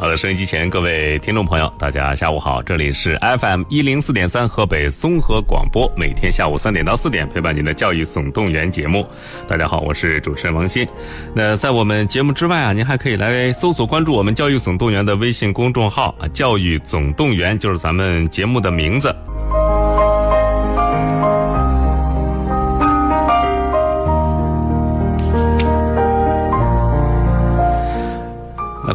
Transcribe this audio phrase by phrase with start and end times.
[0.00, 9.06] 好的，收音机前各位听众朋友，大家下午好，这里是 FM 一零四点三河北综合广播，每天下午三点到四点陪伴您的教育总动员节目。
[9.46, 10.88] 大家好，我是主持人王鑫。
[11.34, 19.14] 那在我们节目之外啊，您还可以来搜索关注我们教育总动员的微信公众号啊，教育总动员就是咱们节目的名字。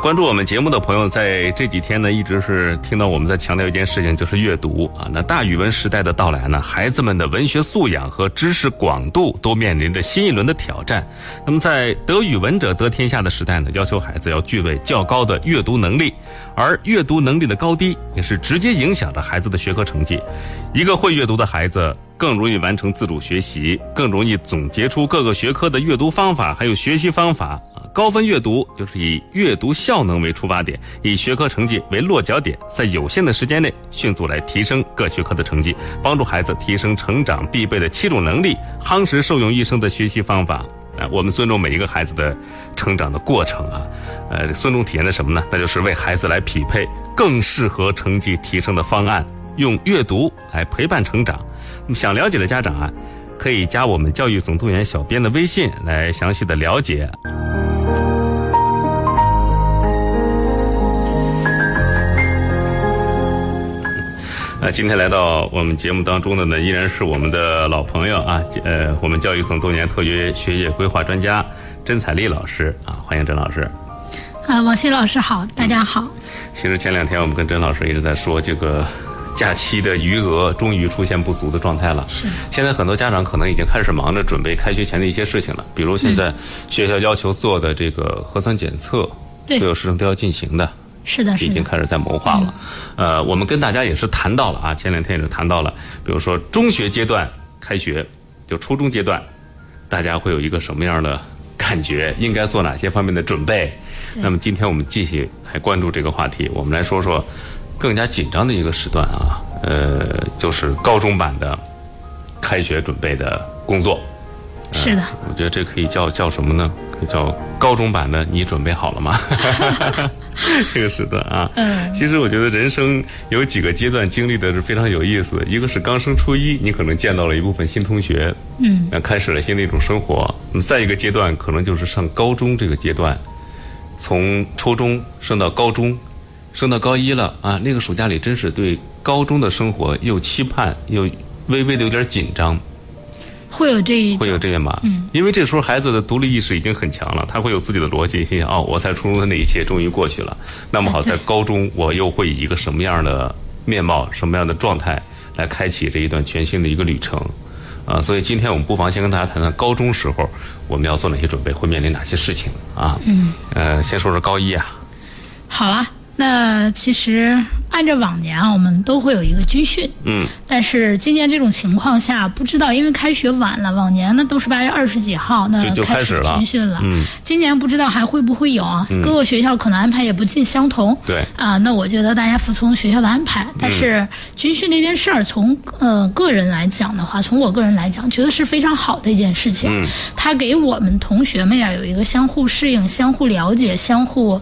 [0.05, 5.09] 关注我们节目的朋友，在这几天呢，一直是听到我们在强调一件事情，就是阅读啊。
[5.11, 11.03] 那大语文时代的到来呢，孩子们的文学素养和知识广度都面临着新一轮的挑战。
[11.43, 16.13] 那么，在得语文者得天下的时代呢，要求孩子要具备较高的阅读能力，
[16.55, 20.21] 而阅读能力的高低也是直接影响着孩子的学科成绩。
[20.71, 21.97] 一个会阅读的孩子。
[22.17, 27.61] 更容易完成自主学习，更容易总结出各个学科的阅读方法，还有学习方法。
[27.95, 40.55] 高分阅读就是以阅读效能为出发点，以学科成绩为落脚点，在有限的时间内迅速来提升各学科的成绩，帮助孩子提升成长必备的七种能力，夯实受用一生的学习方法
[40.99, 41.07] 啊。
[41.09, 42.35] 我们尊重每一个孩子的
[42.75, 43.81] 成长的过程啊，
[44.29, 45.41] 呃，尊重体现的什么呢？
[45.49, 46.85] 那就是为孩子来匹配
[47.15, 51.39] 更适合成绩提升的方案，用阅读来陪伴成长。
[51.93, 52.91] 想了解的家长啊，
[53.39, 57.09] 可以加我们教育总动员小编的微信来详细的了解。
[64.61, 71.45] 那今天来到我们节目当中的呢，依然是我们的老朋友啊，呃，我们教育总动员特约学业规划专家
[71.83, 73.61] 甄彩丽老师啊，欢迎甄老师。
[74.47, 76.07] 啊，王鑫老师好，大家好。
[76.55, 78.83] 其实前两天我们跟甄老师一直在说这个。
[79.35, 82.05] 假期的余额终于出现不足的状态了。
[82.07, 82.25] 是。
[82.49, 86.33] 现在很多家长可能已经开始忙着准备开学前的一些事情了，比如现在
[86.69, 89.09] 学校要求做的这个核酸检测，
[89.47, 90.67] 所有事情都要进行的。
[91.03, 92.53] 是的，已经开始在谋划了。
[92.95, 95.71] 呃，我们跟大家也是谈到了啊，前两天也是谈到了，
[96.03, 97.29] 比如说中学阶段
[97.59, 98.03] 开学，
[98.47, 99.21] 就初中阶段，
[99.87, 101.21] 大家会有一个什么样的
[101.55, 102.15] 感觉？
[102.17, 103.71] 应该做哪些方面的准备？
[104.15, 107.23] 那么今天我们继续来关注这个话题，我们来说说。
[107.77, 110.05] 更加紧张的一个时段啊，呃，
[110.37, 111.57] 就是高中版的
[112.41, 113.99] 开学准备的工作。
[114.71, 116.71] 是的，我觉得这可以叫叫什么呢？
[116.91, 119.19] 可以叫高中版的，你准备好了吗？
[120.73, 125.41] 这个时段啊，嗯，其实我觉得人生有几个阶段经历的是非常有意思。
[125.47, 130.33] 一个是刚升初一，你可能见到了一部分新同学，嗯，那开始了新的一种生活。
[130.51, 133.17] 那么再一个阶段，可能就是上高中这个阶段，
[133.97, 135.97] 从初中升到高中。
[136.55, 137.59] 升到高一了啊！
[137.61, 141.03] 那个暑假里真是对高中的生活又期盼又
[141.47, 142.57] 微微的有点紧张，
[143.51, 144.79] 会有这一会有这样吧？
[144.83, 150.35] 嗯，因为这时候孩子的独立意识已经很强了，他会有自己的逻辑，心想哦，我在初中的那一切终于过去了，
[150.71, 154.99] 那么好，在 高中我又会以一个什么样的面貌、什么样的状态
[155.35, 157.21] 来开启这一段全新的一个旅程
[157.85, 158.01] 啊！
[158.01, 160.29] 所以今天我们不妨先跟大家谈谈高中时候
[160.69, 162.97] 我们要做哪些准备，会面临哪些事情啊？
[163.05, 164.65] 嗯，呃，先说说高一啊。
[165.49, 165.91] 好啊。
[166.17, 167.37] 那其实
[167.69, 169.89] 按照往年啊，我们都会有一个军训。
[170.05, 170.25] 嗯。
[170.47, 176.79] 但是今年这种情况下，不知道因为开学晚了，往年呢都是八月二十几号那开始军训了。
[176.83, 177.03] 嗯。
[177.25, 178.87] 今年不知道还会不会有啊？
[179.03, 180.97] 各个学校可能安排也不尽相同。
[181.05, 181.21] 对。
[181.35, 183.45] 啊，那我觉得大家服从学校的安排。
[183.59, 189.69] 但是军训这件事儿，从呃个人来讲的话，从我个人来讲，觉得是非常好的一件事情。
[189.69, 189.85] 嗯。
[190.15, 194.39] 它给我们同学们呀有一个相互适应、相互了解、相互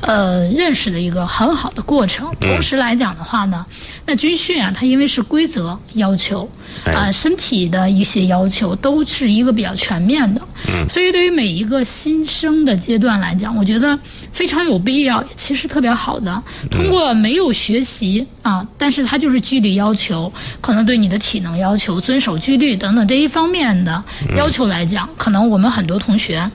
[0.00, 1.15] 呃认识的一个。
[1.16, 2.30] 个很好的过程。
[2.38, 3.64] 同时来讲的话呢，
[4.04, 6.48] 那军训啊，它因为是规则要求，
[6.84, 10.40] 啊，身体的一些要求都是一个比较全面的。
[10.68, 13.98] 嗯，所以对于每一个新生的阶段来讲，我觉得
[14.32, 16.42] 非常有必要，其实特别好的。
[16.70, 24.04] 通过没有学习啊，但是它就是纪律要求，可能对你的体能要求、遵守纪律等等这一方面的
[24.36, 26.50] 要求来讲，可能我们很多同学。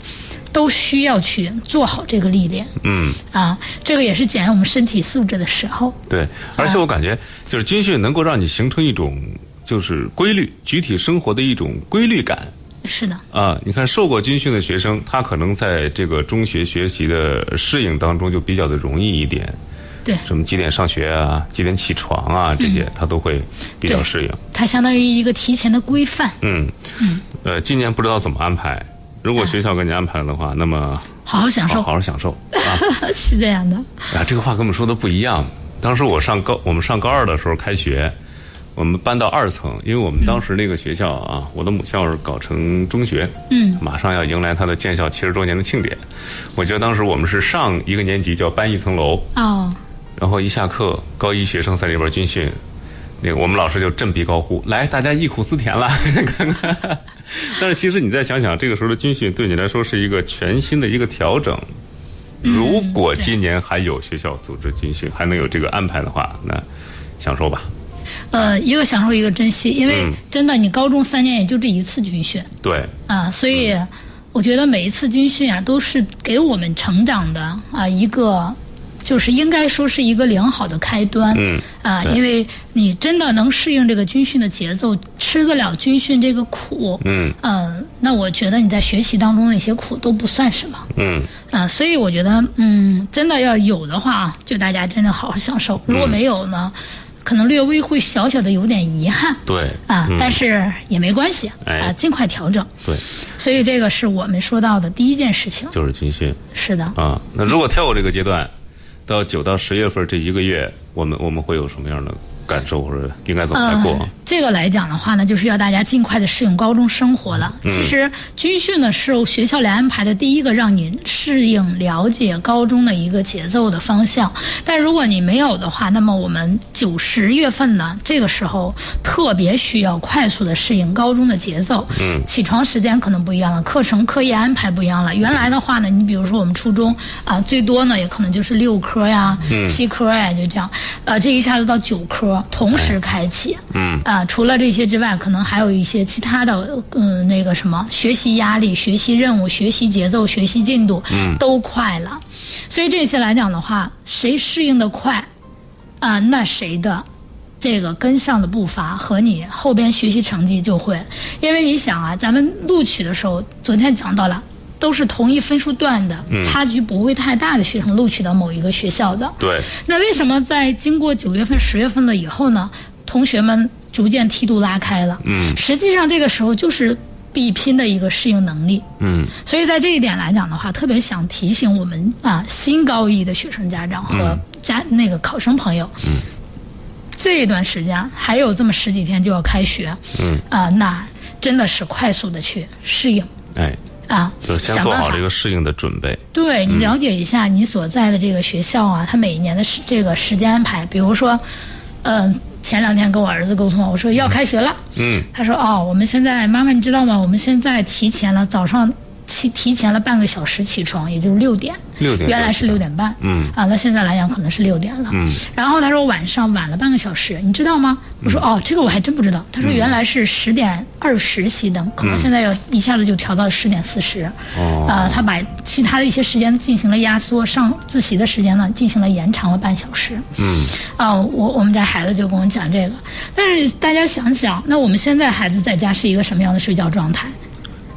[0.52, 2.66] 都需要去做好这个历练。
[2.84, 5.94] 嗯，啊，这个也是检验我们身体素质的时候。
[6.10, 7.18] 对，而且我感觉
[7.50, 9.22] 就是军训能够让你形成一种
[9.66, 12.48] 就是规律，集体生活的一种规律感。
[12.84, 13.18] 是的。
[13.32, 19.54] 啊，你看受过军训的学生，他可能在这个中学学习的适应当中就比较的容易一点。
[20.04, 20.18] 对。
[20.26, 23.42] 什么几点上学啊，几点起床啊，这些他都会
[23.80, 24.30] 比较适应。
[24.52, 26.32] 它相当于一个提前的规范。
[26.42, 26.68] 嗯。
[27.00, 27.22] 嗯。
[27.44, 28.84] 呃，今年不知道怎么安排。
[29.22, 32.78] 如果学校给你安排了的话， 那么好好享受，好好享受 啊，
[33.16, 33.76] 是这样的。
[34.16, 35.46] 啊，这个话跟我们说的不一样。
[35.80, 38.12] 当时我上高，我们上高二的时候开学，
[38.76, 45.98] 我们搬到二层，因为我们当时那个学校啊，我的母校是搞成中学，嗯，马上要迎来它的建校七十周年的庆典。
[46.56, 49.74] 我记得当时我们是上一个年级就要搬一层楼，哦，
[50.20, 52.48] 然后一下课，高一学生在里边军训，
[53.22, 55.90] 那个我们老师就振臂高呼：“来，大家忆苦思甜了。”
[56.38, 57.00] 看看。
[57.60, 61.58] 但是其实你再想想，这个时候的军训对你来说是一个全新的一个调整。
[62.42, 66.60] 如果今年还有学校组织军训，还能有这个安排的话，那
[67.20, 67.62] 享受吧。
[68.32, 73.76] 呃，一个享受，一个珍惜，因为嗯真的，你高中三年也就这一次军训对，啊，所以
[74.32, 78.54] 我觉得每一次军训啊，都是给我们成长的啊一个，
[79.04, 81.34] 就是应该说是一个良好的开端。
[81.38, 90.78] 嗯啊，因为你真的能适应这个军训的节奏，吃得了军训这个苦，嗯嗯，那我觉得你在学习当中那些苦都不算什么。
[90.98, 91.22] 嗯
[91.52, 96.72] 啊，所以我觉得，嗯，真的要有的话啊，就大家真的好好享受；如果没有呢，
[97.24, 102.66] 可能略微会小小的有点遗憾对啊，嗯但是也没关系哎啊，尽快调整。
[102.86, 102.96] 对，
[103.38, 105.68] 所以这个是我们说到的第一件事情。
[105.72, 107.20] 就是军训是的，啊。
[107.34, 108.50] 那如果跳过这个阶段，
[109.12, 112.14] 到九到十月份这一个月，我们我们会有什么样的
[112.48, 113.92] 感受，或者应该怎么来过？
[113.94, 117.54] 呃，这个来讲的话呢，就是要大家尽快的适应高中生活了。
[117.64, 124.32] 嗯其实军训呢是学校来安排的第一个让你适应、了解高中的一个节奏的方向。
[124.64, 128.74] 但如果你没有的话，那么我们九十月份呢，这个时候
[129.04, 131.88] 特别需要快速的适应高中的节奏。
[132.00, 135.14] 嗯起床时间可能不一样了，课程课业安排不一样了。
[135.16, 136.96] 原来的话呢，你比如说我们初中
[137.26, 140.70] 啊、最多呢也可能就是六科呀、嗯七科呀，就这样。
[141.06, 143.58] 呃，这一下子到九科同时开启。
[143.74, 152.20] 嗯啊、除了这些之外，可能还有一些其他的，嗯、那个什么学习压力、学习任务、学习节奏、学习进度，嗯都快了。
[152.70, 155.24] 所以这些来讲的话，谁适应的快，
[156.00, 157.04] 啊、那谁的
[157.60, 161.02] 这个跟上的步伐和你后边学习成绩就会，
[161.40, 164.42] 因为你想啊，咱们录取的时候，昨天讲到了。
[164.82, 169.32] 都是同一分数段的，差距不会太大的学生录取到某一个学校的。
[169.38, 172.68] 对，那为什么在经过九月份、十月份了以后呢，
[173.06, 175.20] 同学们逐渐梯度拉开了？
[175.24, 175.56] 嗯。
[175.56, 176.98] 实际上这个时候就是
[177.32, 178.82] 必拼的一个适应能力。
[178.98, 179.24] 嗯。
[179.46, 186.14] 所以在这一点来讲的话，特别想提醒我们啊，新高一的学生家长和家、那个考生朋友，嗯，
[187.16, 190.40] 这一段时间还有这么十几天就要开学，嗯。
[190.50, 191.06] 啊，那
[191.40, 193.24] 真的是快速的去适应。
[193.56, 193.76] 哎，
[194.08, 196.18] 啊，就是先做好这个适应的准备。
[196.34, 201.40] 对你了解一下你所在的这个学校啊，它每一年的时这个时间安排，比如说，
[202.04, 205.22] 嗯、前两天跟我儿子沟通，我说要开学了，嗯。
[205.34, 207.18] 他说哦，我们现在妈妈你知道吗？
[207.18, 208.92] 我们现在提前了早上
[209.32, 213.50] 提提前了半个小时起床，也就是六点，六点原来是六点半，嗯。
[213.56, 217.98] 啊，那现在来讲可能是六点了，嗯，然后他说晚上晚了半个小时，你知道吗？
[218.26, 219.44] 我说哦，这个我还真不知道。
[219.52, 224.86] 他说原来是十点二十熄灯，可能现在要一下子就调到十点四十，哦。
[224.90, 230.66] 啊，他把其他的一些时间进行了压缩，上自习的时间呢进行了延长了半小时，嗯。
[230.98, 232.96] 啊，我我们家孩子就跟我讲这个，
[233.34, 237.28] 但是大家想想，那我们现在孩子在家是一个什么样的睡觉状态？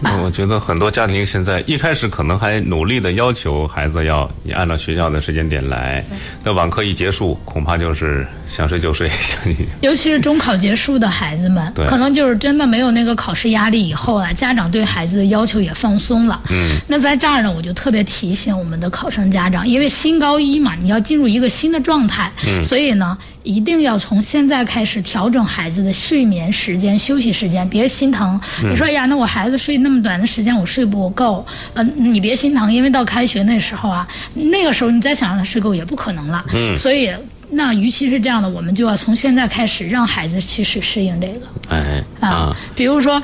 [0.00, 6.04] 那我觉得很多家庭现在一开始可能还努力的要求孩子要你按照学校的时间点来，
[6.42, 16.40] 那网课一结束，恐怕就是想睡就睡， 想你尤其是中考结束的孩子们，可能就是真的没有那个考试压力以后啊，家长对孩子的要求也放松了。
[16.50, 28.40] 嗯，那在这儿呢，我就特别提醒我们的考生家长，因为新高一嘛，你要进入一个新的状态，嗯，所以呢，一定要从现在开始调整孩子的睡眠时间、休息时间，别心疼。
[28.62, 31.44] 你说哎呀，那我孩子睡那么短的时间，我睡不够，
[31.74, 36.44] 嗯、你别心疼，因为到开学那时候啊，那个时候你再想让他睡够也不可能了。
[36.54, 37.10] 嗯，所以。
[37.54, 41.46] 那与其是这样的，我们就要从现在开始让孩子去适适应这个。
[41.68, 43.22] 哎啊啊，比如说，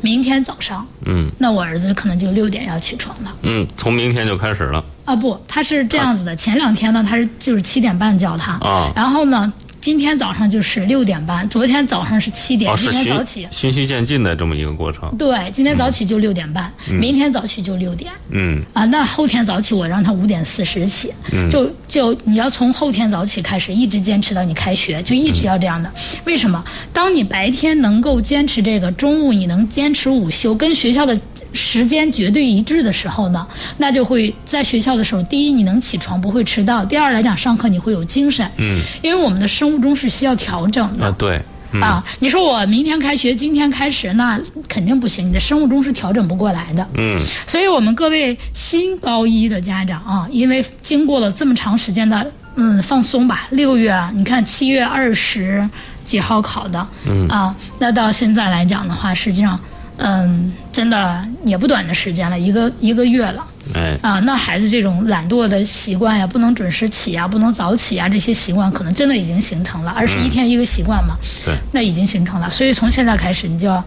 [0.00, 1.30] 明天早上，嗯。
[1.38, 3.34] 那我儿子可能就六点要起床了。
[3.42, 4.84] 嗯，从明天就开始了。
[5.04, 8.92] 啊不，他是这样子的，前两天呢，他是就是七点半叫他，啊。
[8.94, 13.46] 然后呢，今天早上就是六点半，昨天早上是七点，哦，今天早起。
[13.50, 15.14] 循序渐进的这么一个过程。
[15.16, 18.12] 对，今天早起就六点半，明天早起就六点。
[18.30, 25.90] 嗯啊，那后天早起我让他五点四十起，嗯就就你要从后天早起开始，一直坚持到你开学，就一直要这样的。
[26.24, 26.62] 为什么？
[26.92, 31.18] 当你白天能够坚持这个，中午你能坚持午休，跟学校的
[31.52, 41.06] 时间绝对一致的时候呢，那就会在学校的时候，第一你能起床不会迟到，第二来讲上课你会有精神，嗯，因为我们的生物钟是需要调整的。
[41.06, 41.40] 啊对，
[41.72, 46.86] 嗯啊，你说我明天开学，今天开始，那肯定不行，你的生物钟是调整不过来的。
[46.94, 55.68] 嗯所以我们各位新高一的家长啊，因为经过了这么长时间的嗯放松吧，六月啊，你看七月二十
[56.04, 59.60] 几号考的，嗯啊，那到现在来讲的话，实际上，
[59.98, 63.44] 嗯，真的也不短的时间了，一个一个月了。
[63.74, 69.90] 哎，啊，那孩子这种懒惰的习惯呀，不能准时起呀，不能早起呀，这些习惯可能真的已经形成了。
[69.90, 72.50] 二十一天一个习惯嘛，对，那已经形成了。
[72.50, 73.84] 所以从现在开始，你就要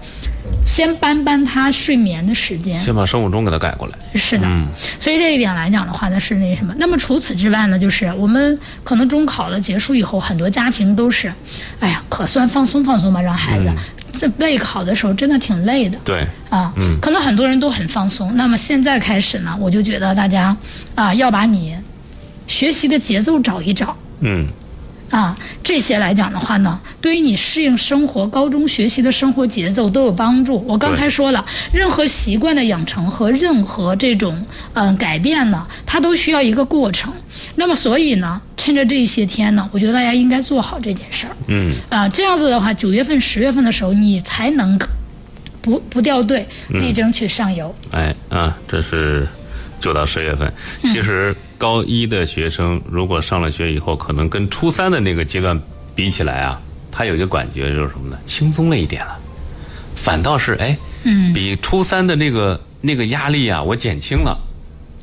[0.68, 2.80] 先搬搬他睡眠的时间。
[2.80, 3.98] 先把生物钟给他改过来。
[4.14, 4.68] 是的，嗯
[5.00, 6.76] 所以这一点来讲的话呢，是那什么？
[6.78, 11.34] 那么除此之外呢，就是我们可能中考了结束以后，很多家庭都是，
[11.80, 13.72] 哎呀，可算放松放松吧，让孩子。
[14.14, 18.36] 在备考的时候真的挺累的，对，啊，嗯，可能很多人都很放松。
[18.36, 20.56] 那么现在开始呢，我就觉得大家
[20.96, 21.76] 啊，要把你
[22.48, 24.48] 学习的节奏找一找，嗯。
[25.12, 30.64] 啊，这些来讲的话呢，对于你适应生活、高中学习的生活节奏都有帮助。
[30.66, 37.12] 我刚才说了，任何习惯的养成和任何这种嗯改变呢，它都需要一个过程。
[37.56, 41.36] 那么，所以呢，趁着这些天呢，我觉得大家应该做好这件事儿。
[41.48, 41.76] 嗯。
[41.90, 44.80] 啊，这样子的话，九月份、十月份的时候，你才能
[45.62, 47.76] 不不掉队，力争去上游。
[47.92, 49.28] 哎啊，这是。
[49.82, 55.60] 九到十月份，其实高一的学生如果上了学以后，可能跟初三的那个阶段
[55.96, 56.62] 比起来啊，
[56.92, 58.18] 他有一个感觉就是什么呢？
[58.26, 59.18] 轻松了一点了，
[59.96, 64.38] 反倒是哎，嗯，比初三的那个那个压力啊，我减轻了，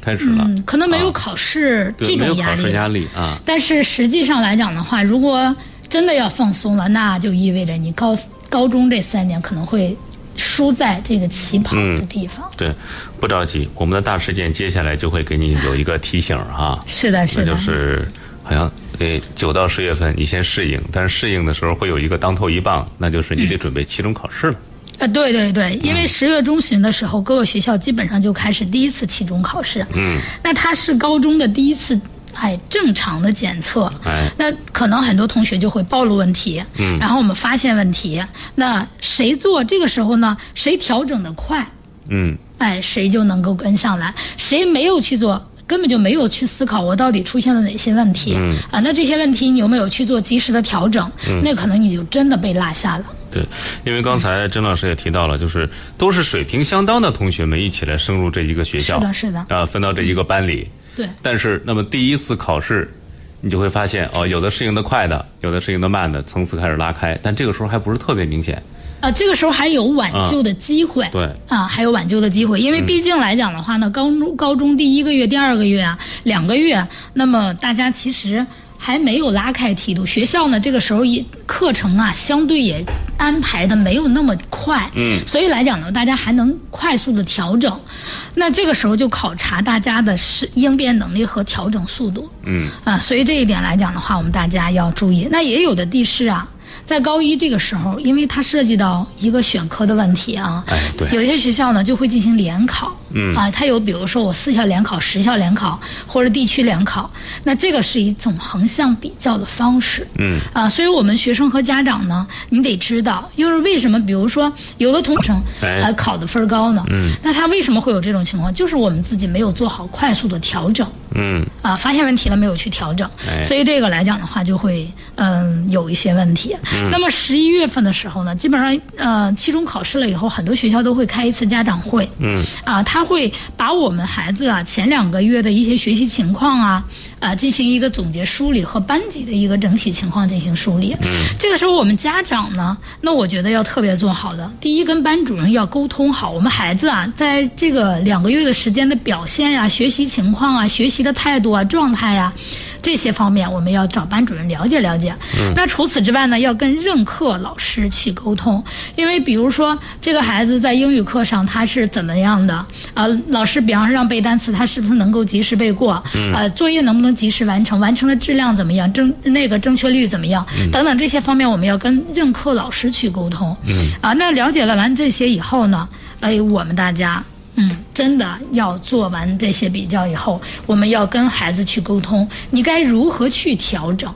[0.00, 0.48] 开始了。
[0.64, 3.38] 可能没有考试这种压力，压力啊。
[3.44, 5.54] 但是实际上来讲的话，如果
[5.88, 8.16] 真的要放松了，那就意味着你高
[8.48, 9.96] 高中这三年可能会。
[10.38, 12.48] 输在这个起跑的地方。
[12.56, 12.72] 对，
[13.20, 16.78] 不着急，我们的大事件接下来就会给你有一个提醒哈。
[16.86, 17.44] 是的，是的。
[17.44, 18.08] 那就是
[18.42, 24.54] 好像得九到十月份你先适应，但是适应的时候会有一个当头一棒，那就是你得准备期中考试了。
[25.00, 29.84] 啊，对对对，因为十月中旬的时候，各个学校基本上就开始第一次期中考试。
[29.94, 30.20] 嗯。
[30.42, 32.00] 那它是高中的第一次。
[32.40, 33.92] 哎，正常的检测，
[34.36, 38.22] 那可能很多同学就会暴露问题，嗯，然后我们发现问题，
[38.54, 40.36] 那谁做这个时候呢？
[40.54, 41.66] 谁调整的快，
[42.08, 44.14] 嗯，哎，谁就能够跟上来。
[44.36, 51.10] 谁没有去做，根本就没有去思考我到底出现了哪些问题，嗯，啊，那这些问题你有没有去做及时的调整？
[51.28, 53.04] 嗯，那可能你就真的被落下了。
[53.32, 53.44] 对，
[53.84, 55.68] 因为刚才甄老师也提到了，就是
[55.98, 60.68] 都是水平相当的同学们一起来升入这一个学校，是的，是的，啊，分到这一个班里。
[60.98, 62.92] 对，但是那么第一次考试，
[63.40, 68.60] 你就会发现哦，有的适应的快的，有的适应的慢的，层次开始拉开，但这个时候还不是特别明显。
[69.00, 71.08] 啊，这个时候还有挽救的机会。
[71.12, 78.44] 对，啊，还有挽救的机会，因为毕竟来讲的话呢，高中高中第一个月、第二个月啊，两个月，那么大家其实。
[78.80, 82.80] 还没有拉开梯度，学校呢这个时候也课程啊相对也
[83.18, 87.78] 安排的没有那么快，嗯，所以来讲呢，大家还能快速的调整，
[88.34, 95.28] 那这个时候就考察大家的是应变能力和调整速度，嗯，啊，所以这一点来讲的话，我们大家要注意。
[95.30, 96.48] 那也有的地市啊。
[96.88, 107.10] 在高一这个时候，因为它涉及到一个选科的问题啊，哎，对，有些学校呢就会进行联考，嗯，啊，它有比如说我四校联考、十校联考或者地区联考，
[107.44, 114.00] 那这个是一种横向比较的方式，嗯，啊，所以我们学生和家长呢，你得知道，又是为什么？
[114.06, 115.30] 比如说有的同学
[115.60, 115.92] 哎。
[115.98, 118.54] 考的分高呢，嗯，那他为什么会有这种情况？
[118.54, 123.10] 就是我们自己没有做好快速的调整，嗯，啊，发现问题了没有去调整，
[123.44, 126.56] 所以这个来讲的话就会嗯有一些问题。
[126.90, 132.08] 那么十一月份的时候呢，基本上呃，期中考试了以后，很多学校都会开一次家长会。
[132.18, 132.44] 嗯。
[132.64, 136.84] 啊，他会把我们孩子啊前两个月的一些学习情况啊，
[137.20, 140.96] 啊进行一个总结梳理和班级的一个整体情况进行梳理。
[141.00, 141.24] 嗯。
[141.38, 152.32] 这个时候我们家长呢，那我觉得要特别做好的，第一跟班主任要沟通好，我们孩子啊在这个两个月的时间的表现呀、学习情况啊、学习的态度啊、状态呀。
[152.82, 155.14] 这些方面我们要找班主任了解了解。
[155.38, 155.52] 嗯。
[155.54, 158.62] 那除此之外呢，要跟任课老师去沟通，
[158.96, 162.64] 因为比如说这个孩子在英语课上他是怎么样的？
[162.94, 166.02] 呃，老师比方说让背单词，他是不是能够及时背过？
[166.14, 166.32] 嗯。
[166.34, 167.78] 呃，作业能不能及时完成？
[167.80, 168.90] 完成的质量怎么样？
[168.92, 170.46] 正那个正确率怎么样？
[170.58, 170.70] 嗯。
[170.70, 173.56] 等等这些方面，我们要跟任课老师去沟通。
[173.66, 173.90] 嗯。
[174.00, 175.88] 啊，那了解了完这些以后呢，
[176.20, 177.22] 哎，我们大家。
[177.60, 184.08] 嗯，真的要做完这些比较以后，我们要跟孩子去沟通，你该如何去调整？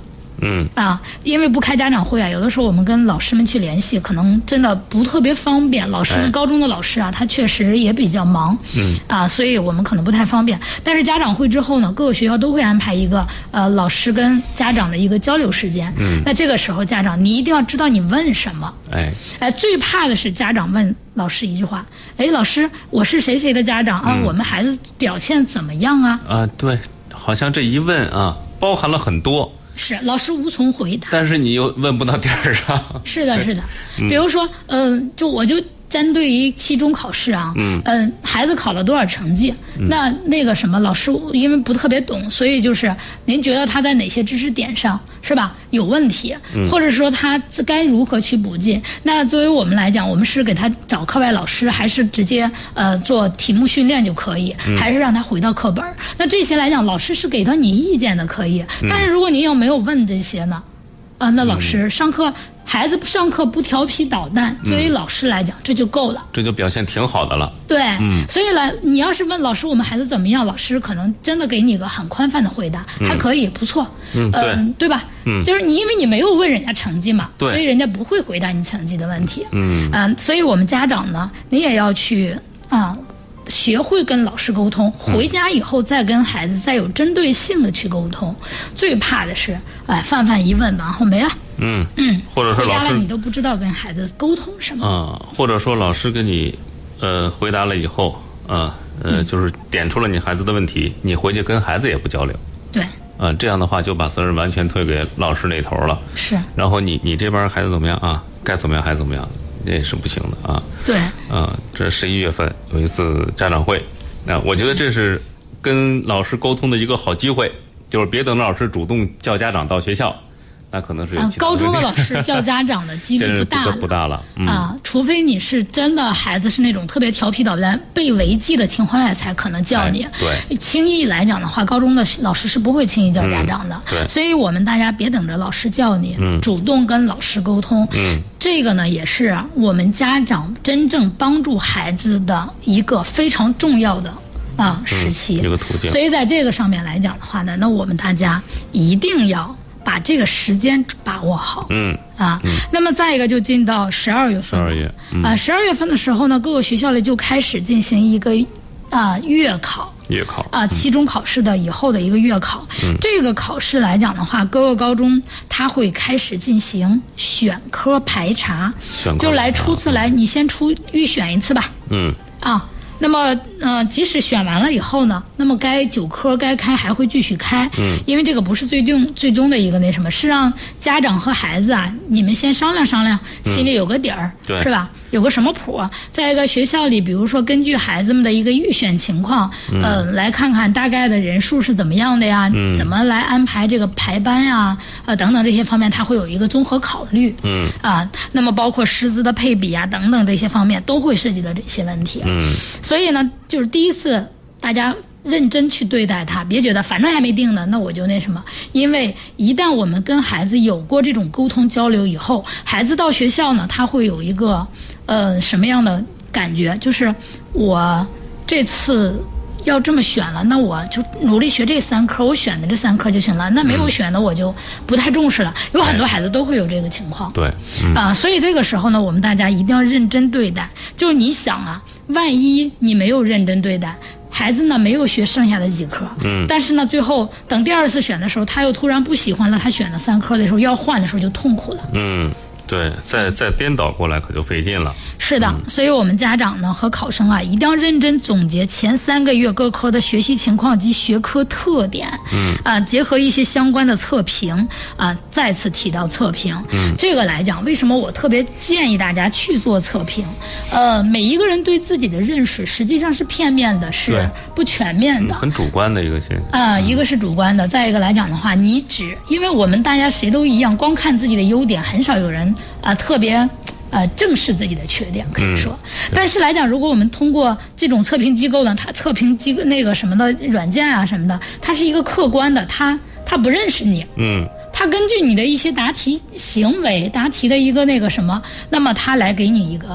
[0.43, 5.89] 嗯啊，因为不开家长会啊，有的时候我们跟老师们去联系，可能真的不特别方便。
[5.89, 10.61] 老师们，高中的老师啊，他确实也比较忙，嗯啊，所以我们可能不太方便。
[10.85, 15.93] 但是家长会之后呢，各个学校都会安排一个呃老师跟家长的一个交流时间。
[15.99, 18.73] 嗯，那这个时候家长你一定要知道你问什么。
[18.91, 24.19] 哎哎，最怕的是家长问老师一句话：哎，老师，我是谁谁的家长啊？
[24.25, 26.21] 我们孩子表现怎么样啊？
[26.29, 26.79] 啊，对，
[27.13, 29.51] 好像这一问啊，包含了很多。
[29.83, 31.09] 是老师无从回答。
[31.11, 33.03] 但是你又问不到点儿上。
[33.05, 33.61] 是的，是的。
[34.09, 35.57] 比如说，嗯、就我就
[35.93, 37.53] 针对于期中考试啊，
[37.85, 42.97] 嗯、孩子考了多少成绩，那那个什么，老师因为不特别懂，所以就是
[43.27, 46.35] 您觉得他在哪些知识点上是吧有问题，
[46.71, 48.83] 或者说他该如何去补进？
[49.03, 55.95] 那作为我们来讲，我们是给他找课外老师，还是直接呃做题目训练就可以，还是让他回到课本儿？
[56.17, 58.65] 那这些来讲，老师是给到你意见的，可以。
[58.89, 60.63] 但是如果您要没有问这些呢？
[61.19, 62.35] 啊，那老师上课，
[62.73, 66.25] 孩子上课不调皮捣蛋，作为老师来讲，这就够了。
[66.33, 67.53] 这就表现挺好的了。
[67.69, 67.79] 对，
[68.31, 74.31] 所以来，你要是问老师我们孩子怎么样，老师可能真的给你个很宽泛的回答，还可以，不错，嗯
[74.79, 75.05] 对吧？
[75.27, 79.47] 嗯就是你因为你没有问人家成绩嘛，对所以人家不会回答你成绩的问题。
[79.53, 82.35] 嗯嗯，所以我们家长呢，你也要去
[82.71, 82.97] 啊。
[83.49, 88.35] 学会跟老师沟通，回家以后再跟孩子再有针对性的去沟通。
[88.77, 91.29] 最怕的是，哎，泛泛一问，然后没了。
[91.63, 94.87] 嗯嗯，或者说老师你都不知道跟孩子沟通什么。
[94.87, 96.59] 啊、或者说老师跟你
[97.01, 102.35] 呃回答了以后啊呃就是点出了你孩子的问题，你回去跟孩子也不交流
[102.73, 102.85] 对，
[103.19, 106.01] 啊、这样的话就把责任完全推给老师那头了。
[106.15, 108.23] 是，然后你你这边孩子怎么样啊？
[108.45, 109.29] 该怎么样还怎么样，
[109.65, 110.61] 那也是不行的啊。
[110.85, 110.97] 对，
[111.29, 113.81] 啊，这十一月份有一次家长会，
[114.25, 115.23] 那我觉得这是
[115.61, 117.53] 跟老师沟通的一个好机会，
[117.89, 120.13] 就是别等老师主动叫家长到学校，
[120.73, 123.73] 那可能是高中的老师叫家长的几率 不大了。
[123.73, 130.03] 不大了，嗯，啊，除非你是真的孩子是那种特别调皮捣蛋、被违纪的情况下，才可能叫你。
[130.03, 130.11] 哎
[130.49, 133.75] 对，轻易来讲的话，高中的老师是不会轻易叫家长的。
[133.77, 137.87] 嗯对所以我们大家别等着老师叫你，嗯主动跟老师沟通。
[137.93, 144.13] 嗯，这个呢，也是我们家长真正帮助孩子的一个非常重要的
[144.57, 145.35] 啊时期。
[145.35, 151.67] 一个途径所以在这个上面来讲的话呢，那我们大家一定要把这个时间把握好。
[151.71, 155.23] 嗯啊，那么再一个就进到十二月份了，12月嗯。
[155.23, 158.31] 啊，十二月份的时候呢，各个学校里就开始进行一个
[158.91, 159.93] 啊月考。
[160.09, 162.95] 月考啊，期中考试的以后的一个月考，嗯。
[163.01, 168.73] 这个考试来讲的话，各个高中它会开始进行选科排查，
[169.19, 172.13] 就来初次来，你先出预选一次吧，嗯。
[172.41, 172.69] 啊，
[173.03, 184.89] 那么呃，即使选完了以后呢，那么该九科该开还会继续开，嗯，因为这个不是最终最终的一个那什么，是让家长和孩子啊，你们先商量商量，心里有个底儿，对是吧？
[185.11, 185.91] 有个什么谱儿？
[186.13, 189.51] 在一个学校里，比如说根据孩子们的一个预选情况，
[189.83, 202.23] 呃，来看看大概的人数是怎么样的呀，怎么来安排这个排班呀，呃，等等这些方面，他会有一个综合考虑，嗯啊，那么包括师资的配比啊等等这些方面都会涉及到这些问题。
[202.25, 202.55] 嗯
[202.93, 204.23] 所以呢，就是第一次
[204.61, 208.45] 大家认真去对待他，别觉得反正还没定呢，那我就那什么。
[208.73, 214.67] 因为一旦我们跟孩子有过这种沟通交流以后，孩子到学校呢，他会有一个
[215.07, 216.77] 呃什么样的感觉？
[216.83, 217.15] 就是
[217.55, 218.07] 我
[218.47, 219.19] 这次。
[219.65, 223.49] 要这么选了，那我就努力学这三科，我选的这三科就行了。
[223.51, 224.55] 那没有选的，我就
[224.87, 225.55] 不太重视了。
[225.73, 227.31] 有很多孩子都会有这个情况。
[227.33, 227.51] 对，
[227.83, 230.69] 嗯啊，所以这个时候呢，我们大家一定要认真对待。
[230.97, 233.97] 就是你想啊，万一你没有认真对待，
[234.31, 241.89] 孩子呢没有学剩下的几科，嗯，但是呢，最后等第二次选的时候，他又突然不喜欢了他选了三科的时候，要换的时候就痛苦了。
[241.93, 242.31] 嗯，
[242.73, 244.95] 对，再再颠倒过来可就费劲了。
[245.19, 260.25] 是的，所以我们家长呢和考生啊，一定要认真总结前三个月各科的学习情况及学科特点，嗯，啊，结合一些相关的测评，啊，再次提到测评，嗯，这个来讲，为什么我特别建议大家去做测评？
[260.71, 265.35] 呃，每一个人对自己的认识实际上是片面的，是不全面的。
[265.35, 266.59] 很主观的一个现象。
[266.59, 273.49] 啊、一个是主观的，再一个来讲的话，你只因为我们大家谁都一样，光看自己的优点，很少有人啊、特别。
[273.95, 275.79] 呃，正视自己的缺点，可以说，
[276.15, 289.89] 但是来讲，如果我们通过这种测评机构呢，它测评机构那个什么的软件啊什么的，它是一个客观的，它它不认识你，嗯它根据你的一些答题行为、答题的一个那个什么，那么它来给你一个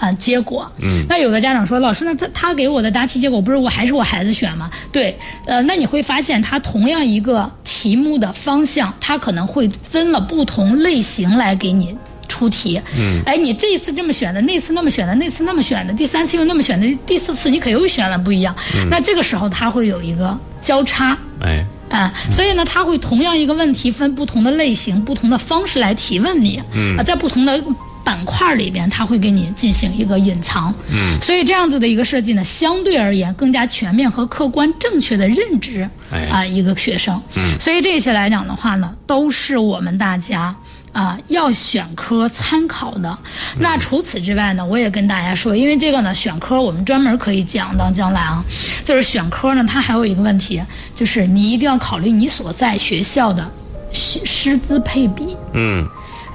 [0.00, 0.68] 啊、结果。
[0.80, 1.06] 嗯。
[1.08, 4.68] 那有的家长说，老师，那他他给我的答题结果不是我还是我孩子选吗？
[4.90, 11.96] 对，呃，那你会发现，它同样一个题目的方向，它可能会分了不同类型来给你。
[12.34, 18.52] 出题，嗯，哎，你这一次这么选的，那次那么选的，那次那么选的，第三次又那么选的，第四次你可又选了不一样，
[18.90, 27.62] 那这个时候他会有一个交叉，哎，啊，所以呢，他会同样一个问题分不同的类型、不同的方式来提问你，嗯，啊，在不同的
[28.02, 30.74] 板块里边，他会给你进行一个隐藏。
[30.90, 36.26] 嗯，所以这样子的一个设计呢，相对而言更加全面和客观正确的认知哎。
[36.26, 37.18] 啊一个学生。
[37.36, 37.58] 嗯。
[37.58, 40.54] 所以这些来讲的话呢，都是我们大家。
[40.94, 43.18] 啊，要选科参考的。
[43.58, 48.42] 那除此之外呢，我也跟大家说，因为这个呢，选科我们专门可以讲到将来啊，
[48.84, 50.62] 就是选科呢，它还有一个问题，
[50.94, 53.44] 就是你一定要考虑你所在学校的
[53.92, 55.36] 师师资配比。
[55.52, 55.84] 嗯，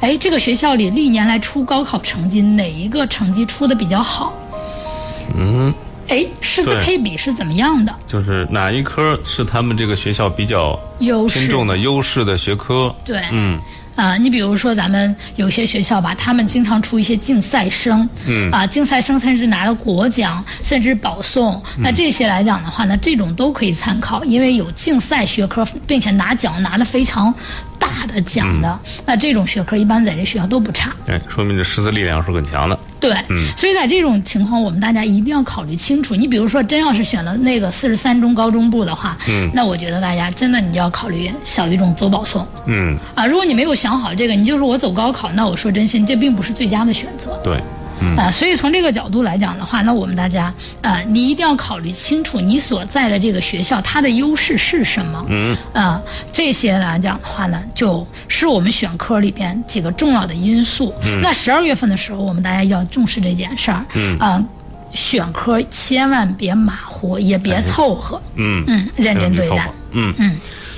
[0.02, 4.34] 哎，这个学校里历年来出高考成绩，哪一个成绩出的比较好？
[5.38, 5.74] 嗯，
[6.10, 7.96] 哎，师资配比是怎么样的？
[8.08, 12.94] 就是哪一科是他们这个学校比较优势偏重的优势的学科？
[13.06, 13.58] 对，嗯，
[14.00, 21.62] 啊，你比如说咱们有些学校吧，他们经常出一些竞赛生，嗯啊，竞赛生甚至拿了国奖，甚至保送。
[21.78, 27.34] 那这些来讲的话呢，这种都可以参考，因为有竞赛学科，并且拿奖拿的非常
[27.78, 30.94] 大的奖的，那这种学科一般在这学校都不差。
[31.08, 32.80] 哎，说明这师资力量是很强的。
[33.00, 36.16] 对，嗯所以在这种情况，我们大家一定要考虑清楚。
[36.16, 43.26] 你比如说，真要是选了那个四十三中高中部的话，嗯那我觉得大家真的你就要考虑小语种走保送嗯，啊。
[43.26, 47.40] 如果你没有想好这个，你就是我走高考，那我说真心，这并不是最佳的选择。
[47.44, 47.58] 对，
[48.02, 55.26] 嗯啊，所以从这个角度来讲的话，那我们大家啊，你一定要考虑清楚你所在的这个学校它的优势是什么。
[55.30, 60.94] 嗯，啊，这些来讲的话呢，就是我们选科里边几个重要的因素。
[61.04, 63.86] 嗯那十二月份的时候，我们大家要重视这件事儿。
[63.94, 64.42] 嗯啊，
[64.94, 68.22] 选科千万别马虎，也别凑合。
[68.36, 69.70] 嗯嗯，认真对待。
[69.92, 70.38] 嗯嗯，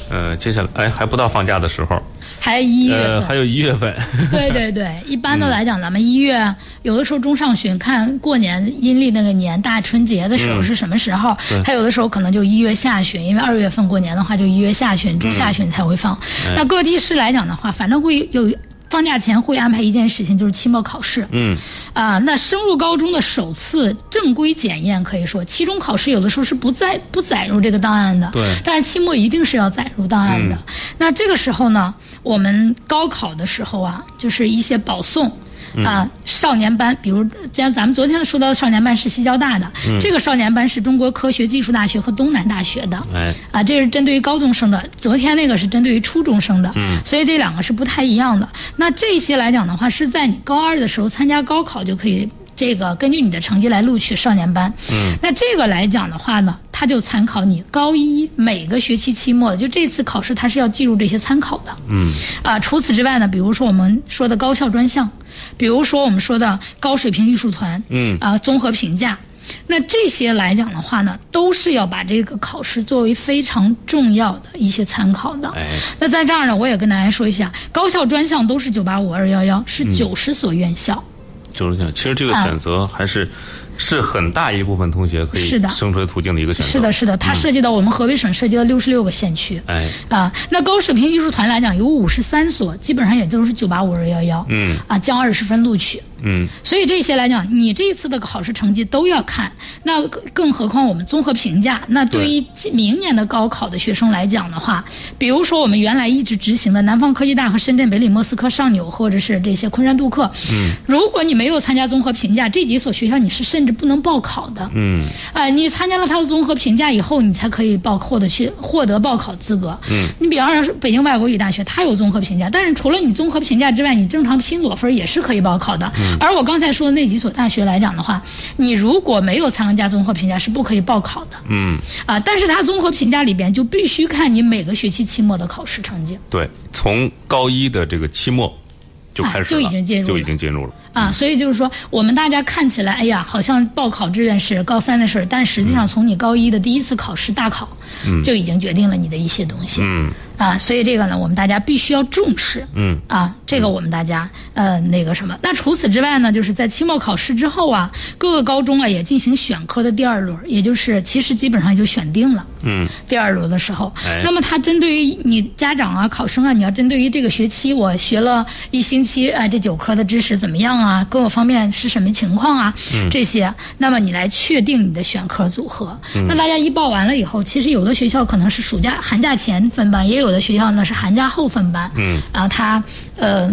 [0.09, 2.01] 呃，接下来哎还不到放假的时候，
[2.43, 3.95] 还一月呃，还有一月份。
[4.31, 11.37] 对对对，一般嗯的来讲，咱们一月有的时候中上旬看过年阴历那个年大春节的时候嗯是什么时候？
[11.47, 16.13] 对还有的时候可能就一月下旬，因为二月份过年的话就一月下旬、中下旬才会放。
[16.45, 18.51] 哎那各地市来讲的话，反正会有
[18.89, 21.25] 放假前会安排一件事情，就是期末考试。
[21.31, 21.55] 嗯
[21.93, 30.57] 啊，那升入高中的首次正规检验，可以说期中考试有的时候是不载不载入这个档案的，对但是期末一定是要载入档案的。
[30.97, 35.31] 那这个时候呢，我们高考的时候啊，就是一些保送。
[35.85, 43.01] 啊，少年班，比如像咱们昨天说到的少年班是西交大的，这个少年班是中国科学技术大学和东南大学的。
[43.13, 48.49] 哎啊，这是针对于高中生的，昨天那个是针对于初中生的，嗯，所以这两个是不太一样的。
[48.75, 65.07] 那这些来讲的话，是在你高二的时候参加高考就可以，这个根据你的成绩来录取少年班，嗯，那这个来讲的话呢，它就参考你高一每个学期期末，就这次考试他是要记录这些参考的，嗯啊，除此之外呢，比如说我们说的高校专项，
[65.57, 69.15] 比如说我们说的高水平艺术团，嗯啊，综合评价。
[69.67, 75.51] 那这些来讲的话呢，都是要把这个考试作为非常重要的一些参考的。
[75.51, 81.03] 哎那在这儿呢，我也跟大家说一下，高校专项都是九八五二幺幺，是嗯九十所院校。
[81.53, 81.91] 九十所。
[81.91, 83.29] 其实这个啊选择还是
[83.81, 86.71] 是很大一部分同学可以生存途径的一个选择。
[86.71, 89.61] 是的，是的，它涉及到我们河北省涉及到六十六个县区。
[89.65, 94.45] 哎啊，那高水平艺术团来讲有五十三所，基本上也都是九八五二幺幺。
[94.49, 96.01] 嗯啊，降二十分录取。
[96.23, 99.51] 嗯所以这些来讲，你这一次的考试成绩都要看。
[99.83, 104.83] 那更更何况我们综合评价，那对于明年的高考的学生来讲的话，
[105.17, 114.69] 比如说我们原来一直执行的南方科技大和深圳北理莫斯科上纽，或者是这些昆山杜克，嗯，如果你没有参加综合评价，这几所学校你是甚至不能报考的。
[114.73, 119.77] 嗯啊、你参加了他的综合评价以后，你才可以报获得去获得报考资格。
[119.89, 125.91] 嗯，你比方说北京外国语大学，它有综合评价，但是除了你综合评价之外，你正常拼裸分也是可以报考的。
[125.99, 128.21] 嗯而我刚才说的那几所大学来讲的话，
[128.57, 131.37] 你如果没有参加综合评价是不可以报考的。
[131.47, 136.17] 嗯，啊，但是它综合评价里边就必须看你每个学期期末的考试成绩。
[136.29, 138.51] 对，从高一的这个期末
[139.13, 140.73] 就开始，啊就已经进入就已经进入了。
[140.93, 147.69] 啊，所以就是说，我们大家看起来，哎呀，好像报考志愿是高三的事儿，但实际上从你高一的第一次考试大考，
[148.25, 149.79] 就已经决定了你的一些东西。
[149.81, 152.65] 嗯啊，所以这个呢，我们大家必须要重视。
[152.73, 155.37] 嗯啊，这个我们大家呃那个什么。
[155.43, 162.43] 那除此之外呢，就是在期末考试之后啊，各个高中啊也进行选科的第二轮，也就是其实基本上也就选定了。
[162.63, 171.05] 嗯第二轮的时候，哎那么它针对于你家长啊、考生啊，你要针对于这个学期我学了一星期，哎、这九科的知识怎么样啊？
[171.07, 172.73] 各个方面是什么情况啊？
[172.95, 175.95] 嗯这些，那么你来确定你的选科组合。
[176.15, 181.91] 嗯那大家一报完了以后，其实有的学校可能是暑假、寒假前分班，也有的学校呢是寒假后分班。
[181.95, 182.83] 嗯，啊，他
[183.17, 183.51] 呃。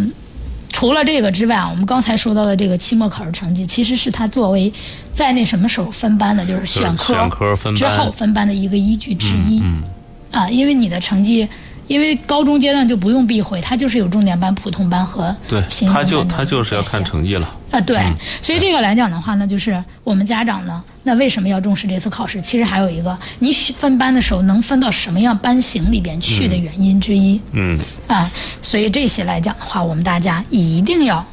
[0.70, 4.72] 除了这个之外啊，我们刚才说到的这个期末考试成绩，其实是他作为
[5.14, 9.60] 在那什么时候分班的，就是选科选科分班之后分班的一个依据之一。
[9.64, 9.82] 嗯
[10.30, 11.48] 啊，因为你的成绩
[11.88, 17.48] 因为高中阶段就不用避讳，它就是有重点班、普通班和对，他就他就是要看成绩了。
[17.70, 22.40] 啊，对，嗯所以这个来讲的话呢，就是我们家长呢，那为什么要重视这次考试？
[22.40, 27.40] 其实还有一个，你选分班的时候能分到什么样班型里边去的原因之一。
[27.52, 28.30] 嗯啊，
[28.62, 31.24] 所以这些来讲的话，我们大家一定要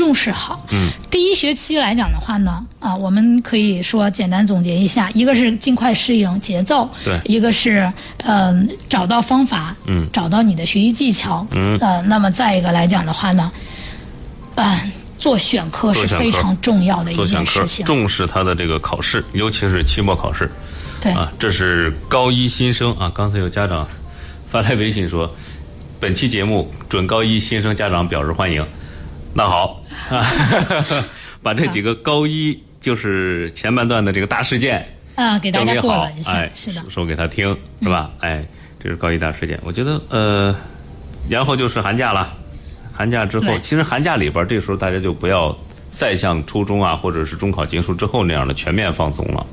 [0.00, 0.66] 重视好。
[0.70, 7.92] 嗯，第一学期来讲的话呢，啊，我们可以说简单总结一下，一个是尽快适应节奏，对一个是
[8.24, 13.52] 嗯、找到方法，嗯找到你的学习技巧，嗯呃，那么再一个来讲的话呢，
[14.54, 14.80] 啊、
[15.18, 17.84] 做选科是非常重要的一做选科件事情。
[17.84, 20.50] 重视他的这个考试，尤其是期末考试。
[21.02, 23.12] 对，啊，这是高一新生啊。
[23.14, 23.86] 刚才有家长
[24.50, 25.30] 发来微信说，
[26.00, 28.64] 本期节目准高一新生家长表示欢迎。
[29.32, 30.26] 那好，啊、
[31.42, 38.10] 把这几个高一就是前半段的这个大事件啊，给大家过了一，下，哎，是的，说给他听，是吧？
[38.20, 38.44] 哎，
[38.82, 39.58] 这是高一大事件。
[39.62, 40.54] 我觉得呃，
[41.28, 42.32] 然后就是寒假了，
[42.92, 45.56] 寒假之后，其实寒假里边儿这时候大家就不要
[45.90, 49.46] 再像初中啊或者是中考结束之后那样的全面放松了。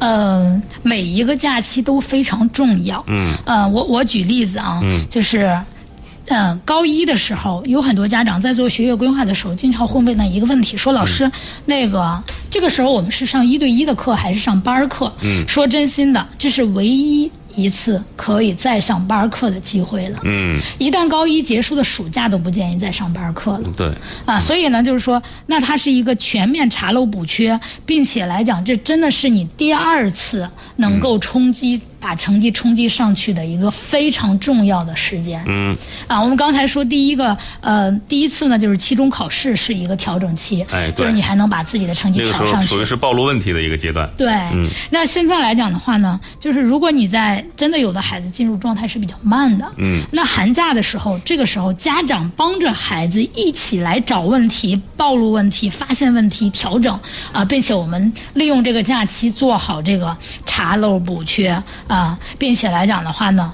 [0.00, 3.02] 呃，每一个假期都非常重要。
[3.06, 5.56] 嗯，呃，我我举例子啊，嗯就是，
[6.32, 11.32] 嗯、高一的时候，有很多家长在做学业规划的时候，经常会问到一个问题，说老师，嗯
[11.66, 15.12] 那个这个时候我们是上一对一的课还是上班儿课？
[15.20, 20.18] 嗯说真心的，这是唯一一次可以再上班儿课的机会了。
[20.24, 23.70] 嗯，一旦高一结束的暑假都不建议再上班儿课了。
[23.76, 23.92] 对，
[24.24, 35.42] 啊，所以呢，就是说，那它是一个全面查漏补缺，并且来讲，这真的是你第二次能够冲击、把成绩冲击上去的一个非常重要的时间。
[35.46, 35.76] 嗯，
[36.08, 42.54] 啊，我们刚才说第一个，呃，第一次呢，就是期中考试是一个调整期，哎对就是你还能把自己的成绩调上去。
[42.54, 44.10] 候属于是暴露问题的一个阶段。
[44.16, 56.98] 对，嗯那现在来讲的话呢，就是如果你在真的有的孩子进入状态是比较慢的，嗯，那寒假的时候，这个时候家长帮着孩子一起来找问题、暴露问题、发现问题、调整
[57.30, 61.62] 啊、并且我们利用这个假期做好这个查漏补缺
[61.94, 63.52] 啊、并且来讲的话呢。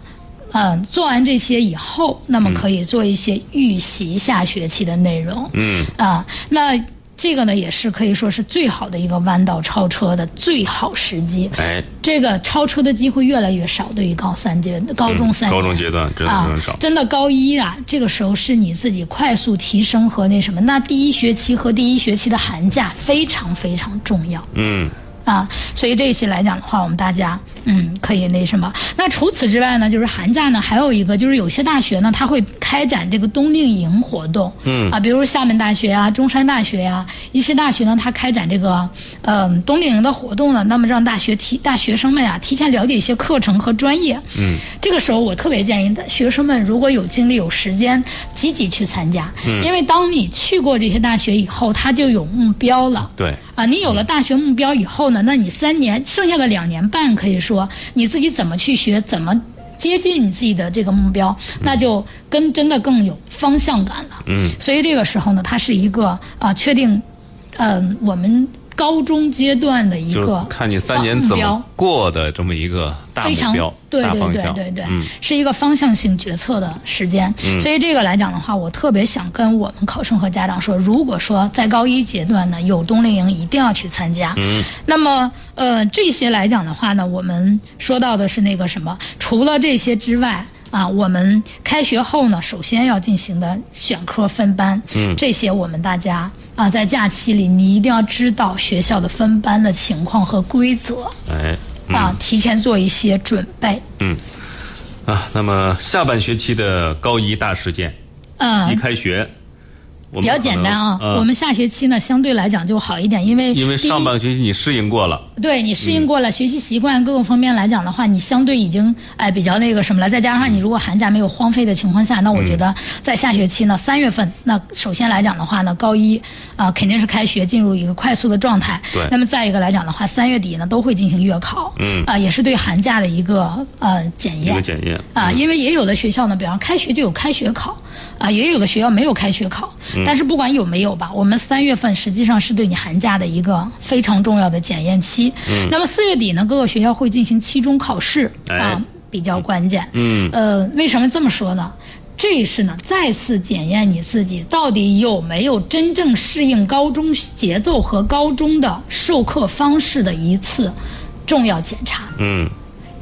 [0.53, 5.46] 嗯，做完这些以后，那么可以做一些预习下学期的内容。
[5.53, 6.72] 嗯啊，那
[7.18, 11.51] 这个呢也是可以说是最好的一个弯道超车的最好时机。
[11.59, 16.74] 哎，这个超车的机会越来越少，对于高三阶、高中三、嗯高中阶段真的啊很少。
[16.77, 20.62] 真的高一啊，这个时候是你自己快速提升和那什么。
[20.62, 24.42] 那第一学期和第一学期的寒假非常非常重要。
[24.55, 24.90] 嗯
[25.29, 28.73] 啊，所以这一些来讲的话，我们大家嗯可以那什么。
[28.97, 34.51] 那除此之外呢，就是寒假呢还有一个，就是有些大学呢，它会开展这个冬令营活动。
[34.64, 38.88] 嗯啊，比如厦门大学啊、中山大学呀、一些大学呢，它开展这个
[39.23, 44.19] 嗯、冬令营的活动呢，那么让大学提大学生们呀、提前了解一些课程和专业。
[44.38, 48.03] 嗯，这个时候我特别建议的学生们，如果有精力有时间，
[48.35, 49.31] 积极去参加。
[49.47, 53.11] 嗯，因为当你去过这些大学以后，他就有目标了。
[53.17, 59.41] 对，啊，你有了大学目标以后呢，那你三年剩下的两年半，可以说你自己怎么去学，怎么
[59.77, 64.23] 接近你自己的这个目标，那就跟真的更有方向感了。
[64.27, 67.01] 嗯，所以这个时候呢，它是一个啊、确定，
[67.57, 68.47] 嗯、我们
[68.79, 74.21] 高中阶段的一个看你三年怎么过的这么一个大目非常标、对对。
[74.21, 77.35] 对对对，嗯是一个方向性决策的时间。
[77.59, 84.33] 所以这个来讲的话，我特别想跟我们考生和家长说，如果说在高一阶段呢有冬令营，一定要去参加。
[84.37, 90.47] 嗯，那么呃这些来讲的话呢，我们说到的是那个什么，除了这些之外。
[90.71, 101.57] 啊，我们开学后呢，首先要进行的选科分班，嗯这些我们大家啊，在假期里你一定要知道学校的分班的情况和规则哎，
[101.95, 103.81] 啊，提前做一些准备。
[104.01, 104.17] 嗯
[105.07, 107.95] 啊，那么下半学期的高一大事件，
[108.37, 109.27] 嗯一，开学，
[110.13, 110.99] 比较简单啊。
[111.01, 120.09] 呃我们下学期呢，相对来讲就好一点，因为因为上半学期你适应过了，对你适应过了，学习习惯各个方面来讲的话，你相对已经哎比较那个什么了。
[120.09, 126.20] 再加上你如果寒假没有荒废的情况下，那我觉得在下学期呢，三月份，那首先来讲的话呢，高一
[126.57, 128.81] 啊、肯定是开学进入一个快速的状态。
[128.92, 131.72] 对那么再一个来讲的话，三月底呢都会进行月考。
[131.79, 134.62] 嗯啊、也是对寒假的一个呃检验一个。
[134.62, 137.77] 检验啊，因为也有的学校呢，比方开学就有开学考，
[138.18, 139.72] 啊，也有的学校没有开学考。
[139.94, 145.28] 嗯但是不管有没有吧，我们三月份实际上是对你寒假的一个非常重要的检验期。
[145.49, 145.69] 嗯。
[145.71, 149.87] 那么四月底呢，各个学校会进行期中考试哎啊，比较关键。
[149.93, 151.73] 嗯呃，为什么这么说呢？
[152.17, 160.73] 这是呢，再次检验你自己到底有没有真正适应高中节奏和高中的授课方式的一次
[161.25, 162.05] 重要检查。
[162.19, 162.49] 嗯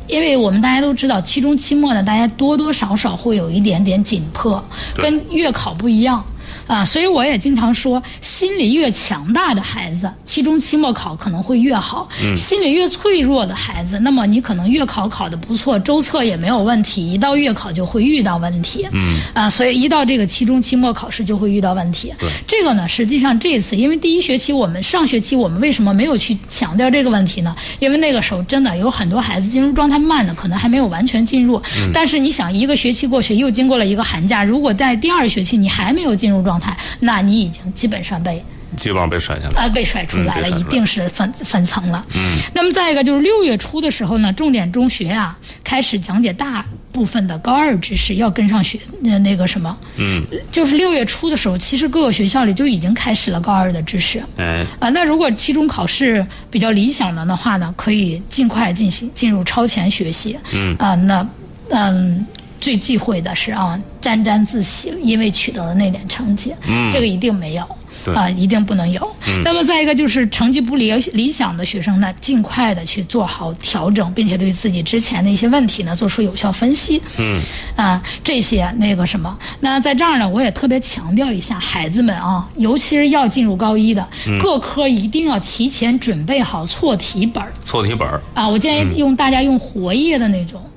[0.06, 6.24] 因为我们大家都知道，期中、期末呢，大家多多少少会有一点点紧迫，跟月考不一样。
[6.66, 18.86] 啊，所以我也经常说，心理越强大的孩子，期中、期末考可能会越好；心理越脆弱的孩子，那么你可能月考考得不错，周测也没有问题，一到月考就会遇到问题。
[18.92, 22.12] 嗯，啊，所以一到这个期中、期末考试就会遇到问题。
[22.18, 27.54] 对这个呢，实际上这次因为第一学期我们上学期我们为什么没有去强调这个问题呢？
[27.78, 31.62] 因为那个时候真的有很多孩子进入状态慢的，可能还没有完全进入。
[31.78, 38.44] 嗯但是你想，一个学期过去，又经过了一个寒假，如果在第二学期你还没有进入状态，那你已经基本上被
[38.76, 39.62] 基本上被甩下来。
[39.62, 42.04] 呃被甩出来了，一定是分分层了。
[42.14, 42.38] 嗯。
[42.54, 49.76] 那么再一个就是六月初的时候呢，重点中学啊开始讲解大部分的高二知识，要跟上学呃那个什么。
[49.96, 50.24] 嗯。
[50.50, 54.22] 就是六月初的时候，其实各个学校里就已经开始了高二的知识。
[54.36, 60.36] 哎，啊，那如果期中考试比较理想的的话呢，可以尽快进行进入超前学习。
[60.52, 61.26] 嗯啊，那
[61.70, 62.24] 嗯，
[62.60, 67.64] 最忌讳的是啊，沾沾自喜，因为取得了那点成绩，嗯这个一定没有。
[68.04, 69.16] 对啊，一定不能有。
[69.42, 77.02] 那么再一个就是成绩不理理想的学生呢，尽快的去做好调整，并且对自己之前的一些问题呢做出有效分析。
[77.18, 77.40] 嗯，
[77.74, 88.48] 啊，这些那个什么，那在这儿呢，我也特别强调一下，孩子们啊，尤其是要进入高一的，嗯各科一定要提前准备好错题本儿错题本儿，啊。
[88.48, 90.62] 我建议用大家用活页的那种。
[90.62, 90.70] 嗯，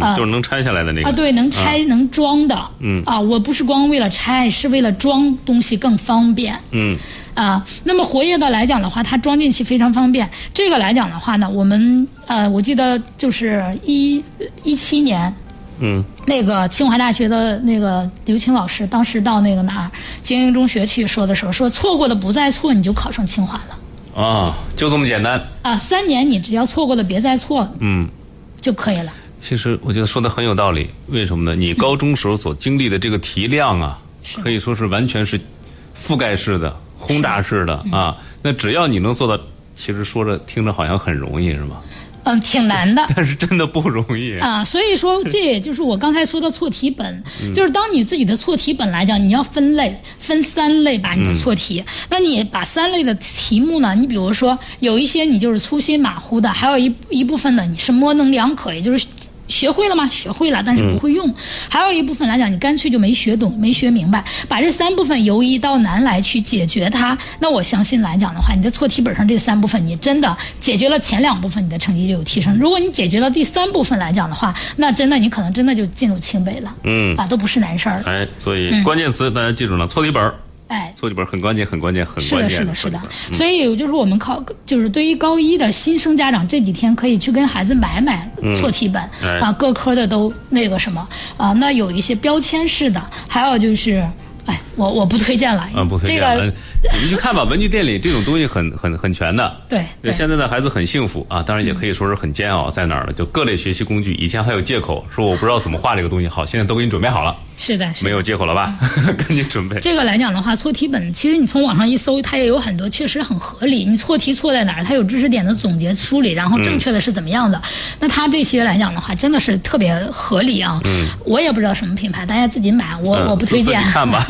[0.00, 1.08] 啊就是能拆下来的那个。
[1.08, 6.96] 啊，对，能拆、能装的，嗯啊，我不是光为了拆，是为了装东西更方便，嗯
[7.34, 10.28] 啊，那么活页的来讲的话，它装进去非常方便。
[10.54, 14.22] 这个来讲的话呢，我们呃，我记得就是一
[14.62, 15.32] 一七年，
[15.80, 19.90] 嗯那个清华大学的那个刘青老师，当时到那个哪儿
[20.22, 25.38] 精英中学去说的时候，说错过的不再错，你就考上清华了啊，就这么简单。
[25.60, 28.08] 啊，三年你只要错过的别再错嗯，
[28.58, 29.12] 就可以了。
[29.38, 30.88] 其实我觉得说的很有道理。
[31.08, 31.54] 为什么呢？
[31.54, 35.38] 你高中时候所经历的这个题量啊，是可以说是完全是
[35.94, 38.16] 覆盖式的、轰炸式的啊。
[38.42, 39.42] 那只要你能做到，
[39.76, 41.80] 其实说着听着好像很容易，是吧？
[42.24, 43.06] 嗯，挺难的。
[43.14, 44.36] 但是真的不容易。
[44.38, 47.22] 啊，所以说这也就是我刚才说的错题本，
[47.54, 51.84] 就是当你自己的错题本来讲，你要分类，分三类把你的错题。
[52.10, 59.06] 那你把三类的题目呢，你比如说有一些你就是粗心马虎的，还有一一部分呢你是模棱两可，也就是。
[59.48, 60.08] 学会了吗？
[60.08, 61.32] 学会了，但是不会用。
[61.68, 64.24] 还有一部分来讲，你干脆就没学懂、没学明白。
[64.48, 72.56] 把这三部分由易到难来去解决它，那我相信来讲的话，你的错题本上这三部分，你真的解决了前两部分，你的成绩就有提升。
[72.58, 76.74] 如果你解决了第三部分来讲的话，那真的你可能真的就进入清北了。
[76.84, 78.04] 嗯，啊，都不是难事儿了。
[78.06, 80.34] 哎，所以关键词大家记住了，错题本儿，
[80.68, 83.34] 哎，错题本很关键，很关键，很，关键是的，是的是的。
[83.34, 94.04] 所以就是我们考，就是对于高一的新生家长，这几天可以去跟孩子买买错题本、哎啊，各科的都那个什么啊，那有一些标签式的，还有就是，
[94.46, 96.18] 哎，我我不推荐了，嗯，不推荐。
[96.18, 96.52] 这个嗯
[96.94, 99.56] 你们去看吧， 文具店里这种东西很很很全的。
[99.68, 103.12] 对对现在的孩子很幸福啊，当然也可以说是很煎熬，在哪儿呢？
[103.12, 108.78] 就各类学习工具，以前还有借口说我不知道怎么画这个东西，好，现在都给你准备好了，是的，是的没有借口了吧？
[109.16, 109.80] 赶紧准备。
[109.80, 113.84] 这个来讲的话，错题本其实你从网上一搜，它也有很多确实很合理。
[113.84, 114.84] 你错题错在哪儿？
[114.84, 117.60] 它有知识点的总结梳理，然后正确的是怎么样的？
[117.98, 120.80] 那它这些来讲的话，真的是特别合理啊。
[120.84, 123.82] 嗯，我也不知道什么品牌，大家自己买，我、嗯我不推荐。
[123.84, 124.26] 看吧，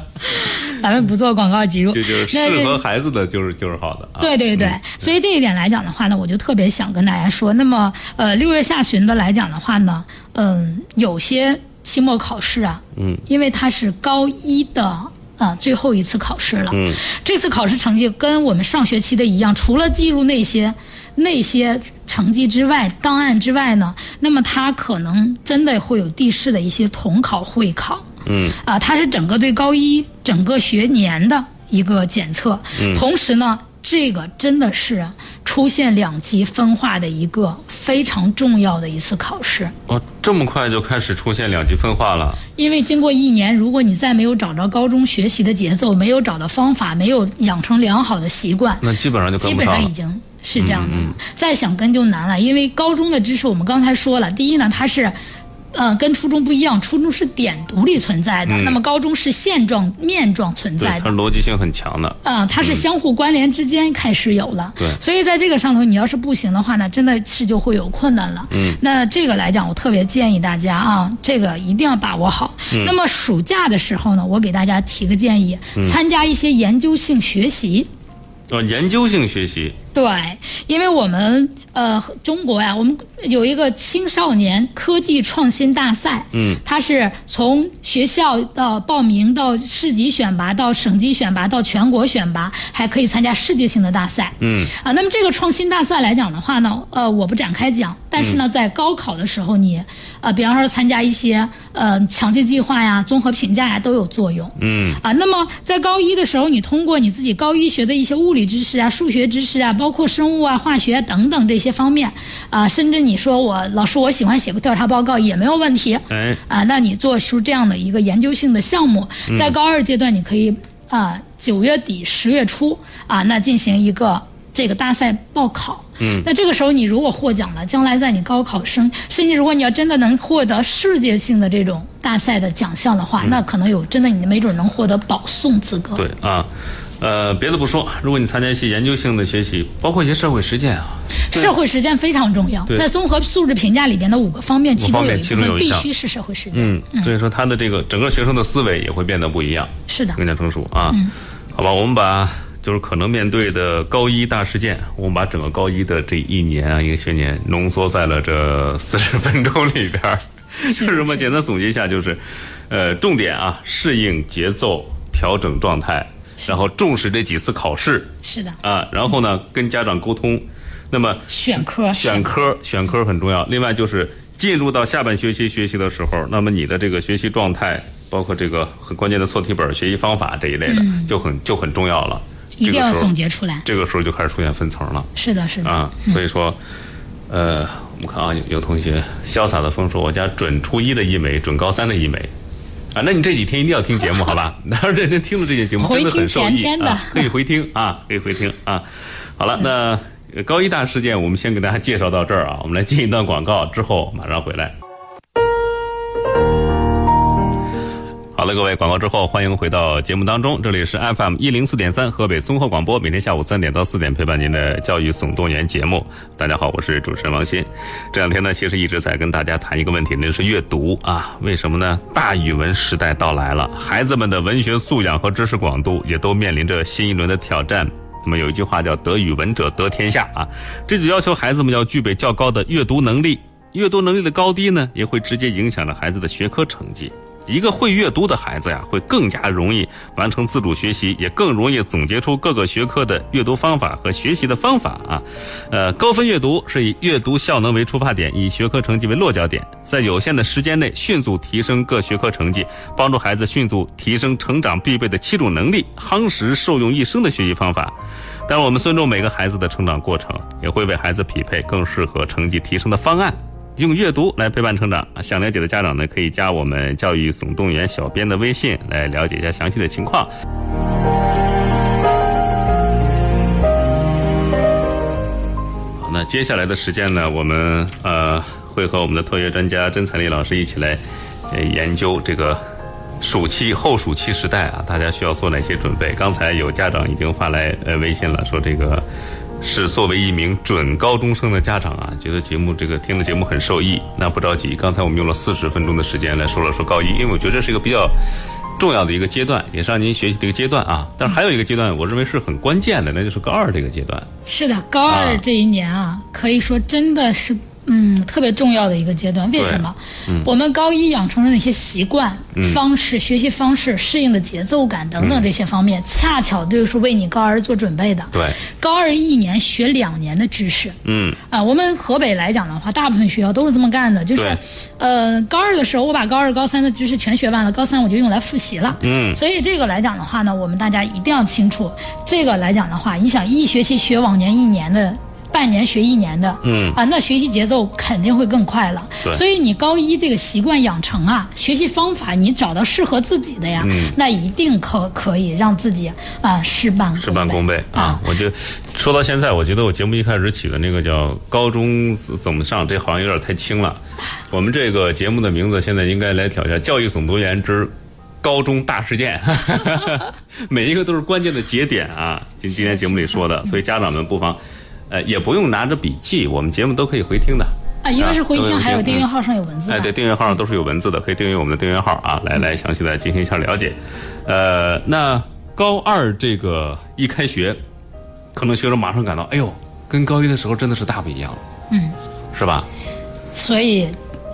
[0.82, 1.92] 咱们不做广告植入。
[1.94, 4.20] 这就是适合孩子的，就是就是好的啊。
[4.20, 15.00] 对对对，所以这一点来讲的话呢，我就特别想跟大家说，那么呃，六月下旬的来讲的话呢，嗯、有些期末考试啊，嗯，因为它是高一的。
[15.38, 16.70] 啊，最后一次考试了。
[16.72, 16.92] 嗯，
[17.24, 20.72] 这次考试成绩跟我们上学期的一样，除了记录那些
[21.16, 28.00] 那些成绩之外，档案之外呢，那么它可能真的会有地市的一些统考会考。
[28.26, 32.56] 嗯，啊，它是整个对高一整个学年的一个检测。
[32.80, 35.04] 嗯同时呢，这个真的是
[35.44, 39.68] 出现两极分化的一个非常重要的一次考试。
[39.88, 42.32] 哦，这么快就开始出现两极分化了。
[42.54, 49.78] 因为经过一年，如果你再没有找着高中学习的节奏，没有找到方法，没有养成良好的习惯，那基本上就跟基不上了。
[49.78, 51.14] 本上已经是这样的了。
[51.36, 55.10] 再想跟就难了，因为高中的知识我们刚才说了，第一呢，它是。
[55.72, 61.10] 呃，跟初中不一样，初中是点独立存在的，那么高中是线状、面状存，在的它。
[61.10, 62.14] 逻辑性很强的。
[62.22, 68.46] 啊、它是相互关联之间开始有了，对所以在这个上头，你要是不行的话呢，真的是就会有困难了。
[68.50, 72.54] 嗯，那这个来讲，我特别建议大家啊，这个一定要把握好。
[72.86, 75.58] 那么暑假的时候呢，我给大家提个建议，
[75.90, 77.86] 参加一些研究性学习。
[78.50, 80.04] 呃，研究性学习，对，
[80.66, 99.82] 因为我们呃，中国呀，我们有一个青少年科技创新大赛，嗯，它是从学校到报名到市级选拔到省级选拔到全国选拔，还可以参加世界性的大赛，嗯，啊，那么这个创新大赛来讲的话呢，呃，我不展开讲，但是呢，在高考的时候你，
[100.20, 112.10] 呃，比方说参加一些呃强基计划呀、综合评价呀都有作用，嗯，啊，那么在高一的时候，你通过你自己高一学的一些物理知识啊、数学知识啊，包括生物啊、化学等等这些方面，
[112.50, 119.06] 啊，甚至你说我老师我喜欢写个调查报告也没有问题，哎，啊，那你做出这样的一个研究性的项目，
[119.38, 120.54] 在高二阶段你可以
[120.88, 124.20] 啊九月底十月初啊那进行一个
[124.52, 125.84] 这个大赛报考。
[125.98, 135.94] 嗯，那这个时候你如果获奖了，将来在你高考生，甚至如果你要真的能获得世界性的这种大赛的奖项的话，那可能有真的你没准能获得保送资格。
[135.94, 136.44] 对啊，
[137.02, 140.86] 呃，别的不说，如果你参加一些研究性的学习，包括一些社会实践啊，
[141.32, 145.04] 社会实践非常重要，在综合素质评价里边的五个方面，其中
[145.44, 146.54] 有一必须是社会实践。
[146.62, 150.14] 嗯，所以说他的这个整个学生的思维也会变得不一样，是的。
[150.14, 150.94] 更加成熟啊。
[151.56, 152.30] 好吧，我们把
[152.62, 160.16] 就是可能面对的高一大事件，我们把整个高一的这一年啊，一个学年浓缩在了这四十分钟里边儿。
[160.72, 162.16] 就是我们简单总结一下，就是，
[162.68, 166.06] 呃，重点啊，适应节奏，调整状态，
[166.46, 170.40] 然后重视这几次考试是的，啊，然后呢跟家长沟通，
[170.90, 173.44] 那么选科选科选科很重要。
[173.46, 182.20] 另外就是进入到下半学期学习的时候，那么你的这个学习状态，包括这个很关键的错题本、学习方法这一类的，就很就很重要了。
[182.58, 183.62] 一定要总结出来。
[183.64, 185.70] 这个时候就开始出现分层了是的，是的。
[185.70, 185.90] 啊。
[186.06, 186.54] 所以说，
[187.28, 192.28] 呃，我们看啊，有有同学潇洒的风说，我家准初一的一枚，准高三的一美。
[192.94, 194.54] 啊，那你这几天一定要听节目，好吧？
[194.68, 198.82] 然后认真听了这些节目，真的很受益啊，可以回听啊，可以回听啊。
[199.36, 199.98] 好了，那
[200.34, 204.74] 呃高一大事件我们先给大家介绍到这儿啊，我们来进一段广告，之后马上回来。
[208.42, 216.04] 好了，各位，广告之后欢迎回到节目当中，这里是 FM 一零四点三河北综合广播，每天下午三点到四点陪伴您的教育总动员节目。
[216.36, 217.64] 大家好，我是主持人王鑫。
[218.12, 221.38] 这两天呢，其实一直在跟大家谈一个问题，那就是阅读啊。
[221.40, 222.00] 为什么呢？
[222.12, 227.88] 大语文时代到来了，孩子们的文学素养和知识广度也都面临着新一轮的挑战。
[228.24, 230.44] 那么有一句话叫“得语文者得天下”啊，
[230.84, 233.38] 这就要求孩子们要具备较高的阅读能力。
[233.74, 237.12] 阅读能力的高低呢，也会直接影响着孩子的学科成绩。
[237.46, 245.22] 一个会阅读的孩子呀，会更加容易完成自主学习，也更容易总结出各个学科的阅读方法和学习的方法啊。
[245.70, 252.64] 呃，高分阅读是以阅读效能为出发点，以学科成绩为落脚点，在有限的时间内迅速提升各学科成绩，
[252.96, 257.92] 帮助孩子迅速提升成长必备的七种能力，夯实受用一生的学习方法。
[258.48, 260.30] 但，我们尊重每个孩子的成长过程，
[260.62, 263.34] 也会为孩子匹配更适合成绩提升的方案。
[263.76, 270.28] 用阅读来陪伴成长，想了解的家长呢，可以加我们教育总动员小编的微信来了解一下详细的情况。
[276.00, 280.98] 好，那接下来的时间呢，我们呃会和我们的特约专家甄彩丽老师一起来
[281.72, 282.54] 研究这个
[283.22, 286.12] 暑期后暑期时代啊，大家需要做哪些准备？
[286.12, 289.02] 刚才有家长已经发来呃微信了，说这个。
[289.62, 294.00] 是作为一名准高中生的家长啊，觉得节目这个听了节目很受益。
[294.18, 298.10] 那不着急，刚才我们用了四十分钟的时间来说了说高一，因为我觉得这是一个比较
[298.78, 301.06] 重要的一个阶段，也是让您学习的一个阶段啊。
[301.16, 304.20] 但是还有一个阶段，我认为是很关键的，那就是高二这个阶段。
[304.44, 307.56] 是的，高二这一年啊，可以说真的是
[307.86, 309.50] 嗯特别重要的一个阶段。
[309.50, 309.94] 为什么？
[310.28, 312.36] 嗯我们高一养成的那些习惯、
[312.74, 318.24] 方式、学习方式、适应的节奏感等等这些方面，恰巧就是为你高二做准备的。
[318.32, 320.92] 对，高二一年学两年的知识。
[321.04, 324.56] 嗯啊，我们河北来讲的话，大部分学校都是这么干的，就是，
[324.98, 328.96] 呃，高二的时候我把高二、高三的知识全学完了，高三我就用来复习了。
[329.00, 331.90] 嗯所以这个来讲的话呢，我们大家一定要清楚，
[332.24, 335.14] 这个来讲的话，你想一学期学往年一年的。
[335.52, 339.06] 半年学一年的，嗯啊，那学习节奏肯定会更快了。
[339.22, 348.20] 对所以你高一这个习惯养成啊，学习方法你找到适合自己的呀，嗯那一定可可以让自己啊事半事半功倍啊！
[348.26, 348.50] 我就
[348.96, 353.94] 说到现在，我觉得我节目一开始起的那个叫“高中怎么上”，这好像有点太轻了。
[354.50, 357.90] 我们这个节目的名字现在应该来挑战“教育总动员之
[358.40, 359.40] 高中大事件”，
[360.68, 362.40] 每一个都是关键的节点啊！
[362.58, 364.56] 今今天节目里说的，所以家长们不妨，
[365.12, 367.66] 呃，也不用拿着笔记，我们节目都可以回听的。
[368.02, 369.94] 啊，一个是回听，还有订阅嗯号上有文字的。
[369.94, 373.92] 哎，对，订阅号上都是有文字的，可以订阅我们的订阅号啊，来来详细的进行一下了解。
[374.46, 375.40] 呃，那
[375.74, 377.76] 高二这个一开学，
[378.54, 379.70] 可能学生马上感到，哎呦，
[380.08, 381.58] 跟高一的时候真的是大不一样了，
[381.90, 382.10] 嗯，
[382.58, 382.82] 是吧？
[383.54, 384.08] 所以，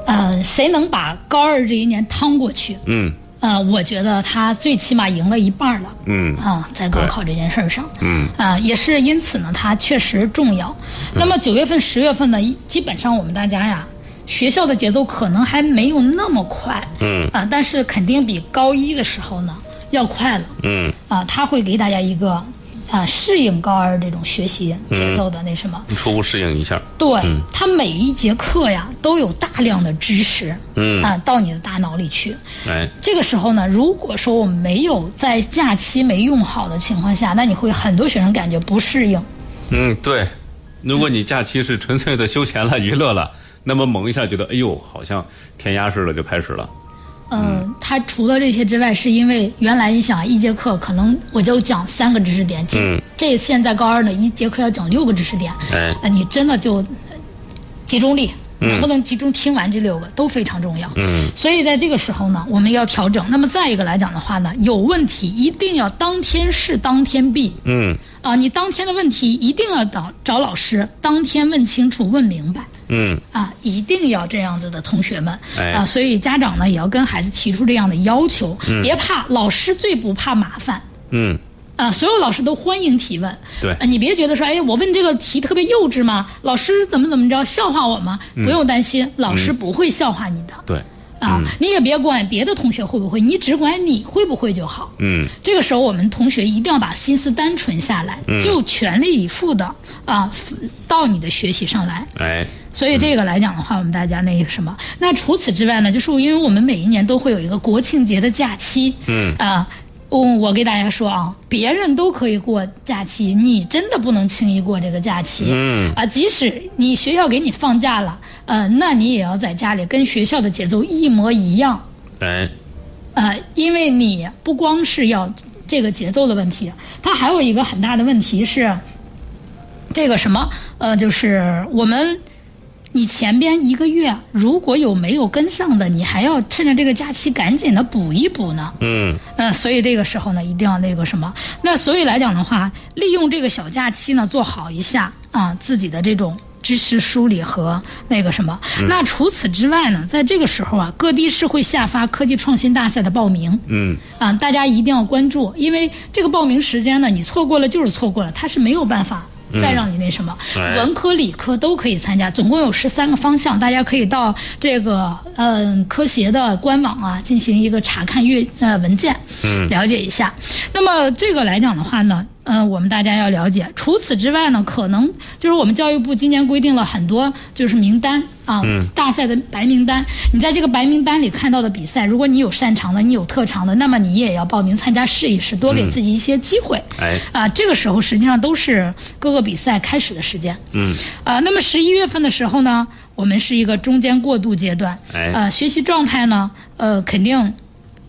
[0.06, 2.76] 呃，谁能把高二这一年趟过去？
[2.86, 5.88] 嗯呃，我觉得他最起码赢了一半了。
[6.06, 6.36] 嗯。
[6.38, 8.28] 啊，在高考这件事儿上，嗯。
[8.36, 10.74] 啊，也是因此呢，它确实重要。
[11.14, 13.86] 那么九月份、十月份呢，基本上我们大家呀，
[14.26, 17.28] 学校的节奏可能还没有那么快，嗯。
[17.32, 19.56] 啊，但是肯定比高一的时候呢
[19.90, 20.44] 要快了。
[20.64, 22.42] 嗯，啊，他会给大家一个
[22.90, 25.84] 啊适应高二这种学习节奏的那什么。
[25.96, 26.80] 初步适应一下。
[26.96, 27.20] 对，
[27.52, 32.34] 它每一节课呀都有大量的知识，嗯啊，到你的大脑里去。
[32.66, 39.22] 哎，这个时候呢，如果说我们没有在假期没用好的情况下，那你会很多学生感觉不适应。
[39.70, 40.26] 嗯，对。
[40.80, 43.30] 如果你假期是纯粹的休闲了、娱乐了，
[43.64, 45.26] 那么猛一下觉得，哎呦，好像
[45.58, 46.70] 填鸭式的就开始了。
[47.30, 53.00] 嗯，他除了这些之外，是因为原来你想一节课可能我就讲三个知识点，嗯。
[53.16, 55.94] 这现在高二呢一节课要讲六个知识点，哎。
[56.02, 56.86] 那你真的就呃
[57.86, 58.68] 集中力，嗯。
[58.68, 60.90] 能不能集中听完这六个都非常重要。
[60.96, 61.30] 嗯。
[61.36, 63.24] 所以在这个时候呢，我们要调整。
[63.28, 67.52] 那么再一个来讲的话呢，有问题一定要当天试当天毕。
[67.64, 67.96] 嗯。
[68.22, 80.80] 啊，你当天的问题一定要找找老师，当天问清楚、问明白嗯啊，一定要这样子的，同学们、哎啊，所以家长呢也要跟孩子提出这样的要求，别怕，老师最不怕麻烦。
[81.10, 81.38] 嗯，
[81.76, 83.38] 啊，所有老师都欢迎提问。
[83.60, 86.30] 对啊，你别觉得说，哎，我问这个题特别幼稚吗？
[86.42, 88.18] 老师怎么怎么着笑话我吗？
[88.34, 90.54] 不用担心，老师不会笑话你的。
[90.66, 90.82] 对，
[91.18, 94.92] 啊，你也别管别的同学会不会，你只管你会不会就好。
[94.98, 99.74] 嗯这个时候，我们同学一定要把心思单纯下来，就全力以赴的
[100.04, 100.30] 啊，
[100.86, 102.06] 到你的学习上来。
[102.18, 102.46] 哎，
[102.78, 109.68] 所以这个来讲的话，我们大家那个什么，那除此之外呢，就是因为我们每一年都会有一个国庆节的假期，嗯啊。
[110.10, 115.46] 嗯，我给大家说啊，别人都可以过假期，你真的不能轻易过这个假期。
[115.48, 118.16] 嗯啊，即使你学校给你放假了，
[118.46, 121.78] 呃，那你也要在家里跟学校的节奏一模一样。
[122.20, 122.48] 哎，
[123.14, 125.30] 呃，因为你不光是要
[125.66, 126.72] 这个节奏的问题，
[127.02, 128.72] 它还有一个很大的问题是，
[129.92, 130.48] 这个什么
[130.78, 132.18] 呃，就是我们
[132.92, 138.72] 你前边一个月如果有没有跟上的，你还要趁着这个假期赶紧的补一补呢。
[138.80, 141.32] 嗯呃，所以这个时候呢，一定要那个什么。
[141.62, 148.58] 那所以来讲的话，利用这个小假期呢，做好一下啊自己的这种知识梳理和那个什么。
[148.88, 153.58] 那除此之外呢，在这个时候啊，各地是会下发科技创新大赛的报名。
[153.66, 160.36] 嗯啊，大家一定要关注，因为这个报名时间呢，你错过了就是错过了，它是没有办法再让你那什么。
[160.56, 170.32] 哎文科、理科都可以参加，总共有十三个方向，大家可以到这个嗯、科协的官网啊进行一个查看阅呃文件，嗯了解一下。
[170.72, 173.70] 那么这个来讲的话呢，呃，我们大家要了解。
[173.76, 175.06] 除此之外呢，可能
[175.38, 178.62] 就是我们教育部今年规定了很多就是名单啊，
[178.94, 180.02] 大赛的白名单。
[180.32, 186.82] 你在这个白名单里看到的比赛，如果你有擅长的，你有特长的，那么你也要报名参加试一试，多给自己一些机会。
[186.98, 190.56] 哎，啊，这个时候实际上都是各个比赛开始的时间。
[190.72, 194.98] 嗯啊，那么十一月份的时候呢，我们是一个中间过渡阶段。
[195.12, 197.52] 哎呃，学习状态呢，呃，肯定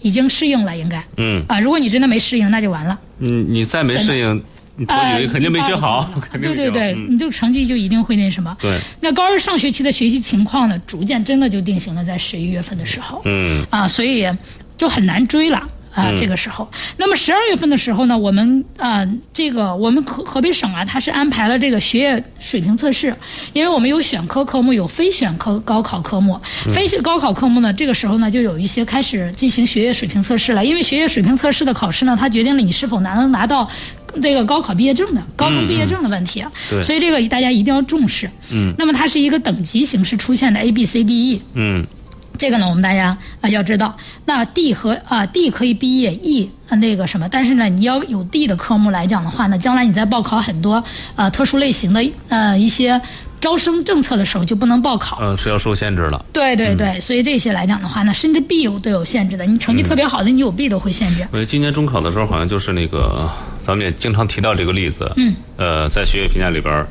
[0.02, 1.04] 已经适应了，应该。
[1.18, 2.98] 嗯啊，如果你真的没适应，那就完了。
[3.20, 4.44] 嗯你再没适应，
[4.76, 8.56] 你头几个月肯定没学好， 肯定没学好对对对，嗯你这个成绩就一定会那什么。
[8.62, 13.22] 对，那高二上学期的学习情况呢，逐渐真的就定型了在十一月份的时候。
[13.26, 14.26] 嗯啊，所以
[14.78, 15.62] 就很难追了。
[16.00, 23.14] 啊，这个时候，那么十二月份的时候呢，我们啊，这个我们河河北省啊，它是安排了这个学业水平测试，
[23.54, 26.40] 因为我们有选科科目，有非选科高考科目。
[26.74, 33.70] 非选高考科目呢，这个时候呢，就有一些开始进行学业水平测试了，因为学业水平测试的考试呢，它决定了你是否拿能拿到
[34.22, 36.44] 这个高考毕业证的高中毕业证的问题。
[36.70, 36.82] 对。
[36.84, 38.30] 所以这个大家一定要重视。
[38.52, 41.42] 嗯，那么它是一个等级形式出现的 A B C D E。
[41.54, 41.86] 嗯
[42.40, 50.82] 这个呢，我们大家啊、要知道，那 D 和啊、D 可以毕业，E 啊那个什么，但是呢，你要有 D 的科目来讲的话呢，将来你在报考很多
[51.18, 53.00] 呃特殊类型的呃一些
[53.42, 55.18] 招生政策的时候就不能报考。
[55.20, 56.26] 呃是要受限制了。
[56.32, 61.28] 对对对，所以这些来讲的话呢，甚至 B 有都有限制的，你成绩特别好的，你有 B 都会限制。
[61.32, 63.30] 我今年中考的时候，好像就是那个，
[63.62, 65.12] 咱们也经常提到这个例子。
[65.18, 65.36] 嗯。
[65.58, 66.88] 呃，在学业评价里边，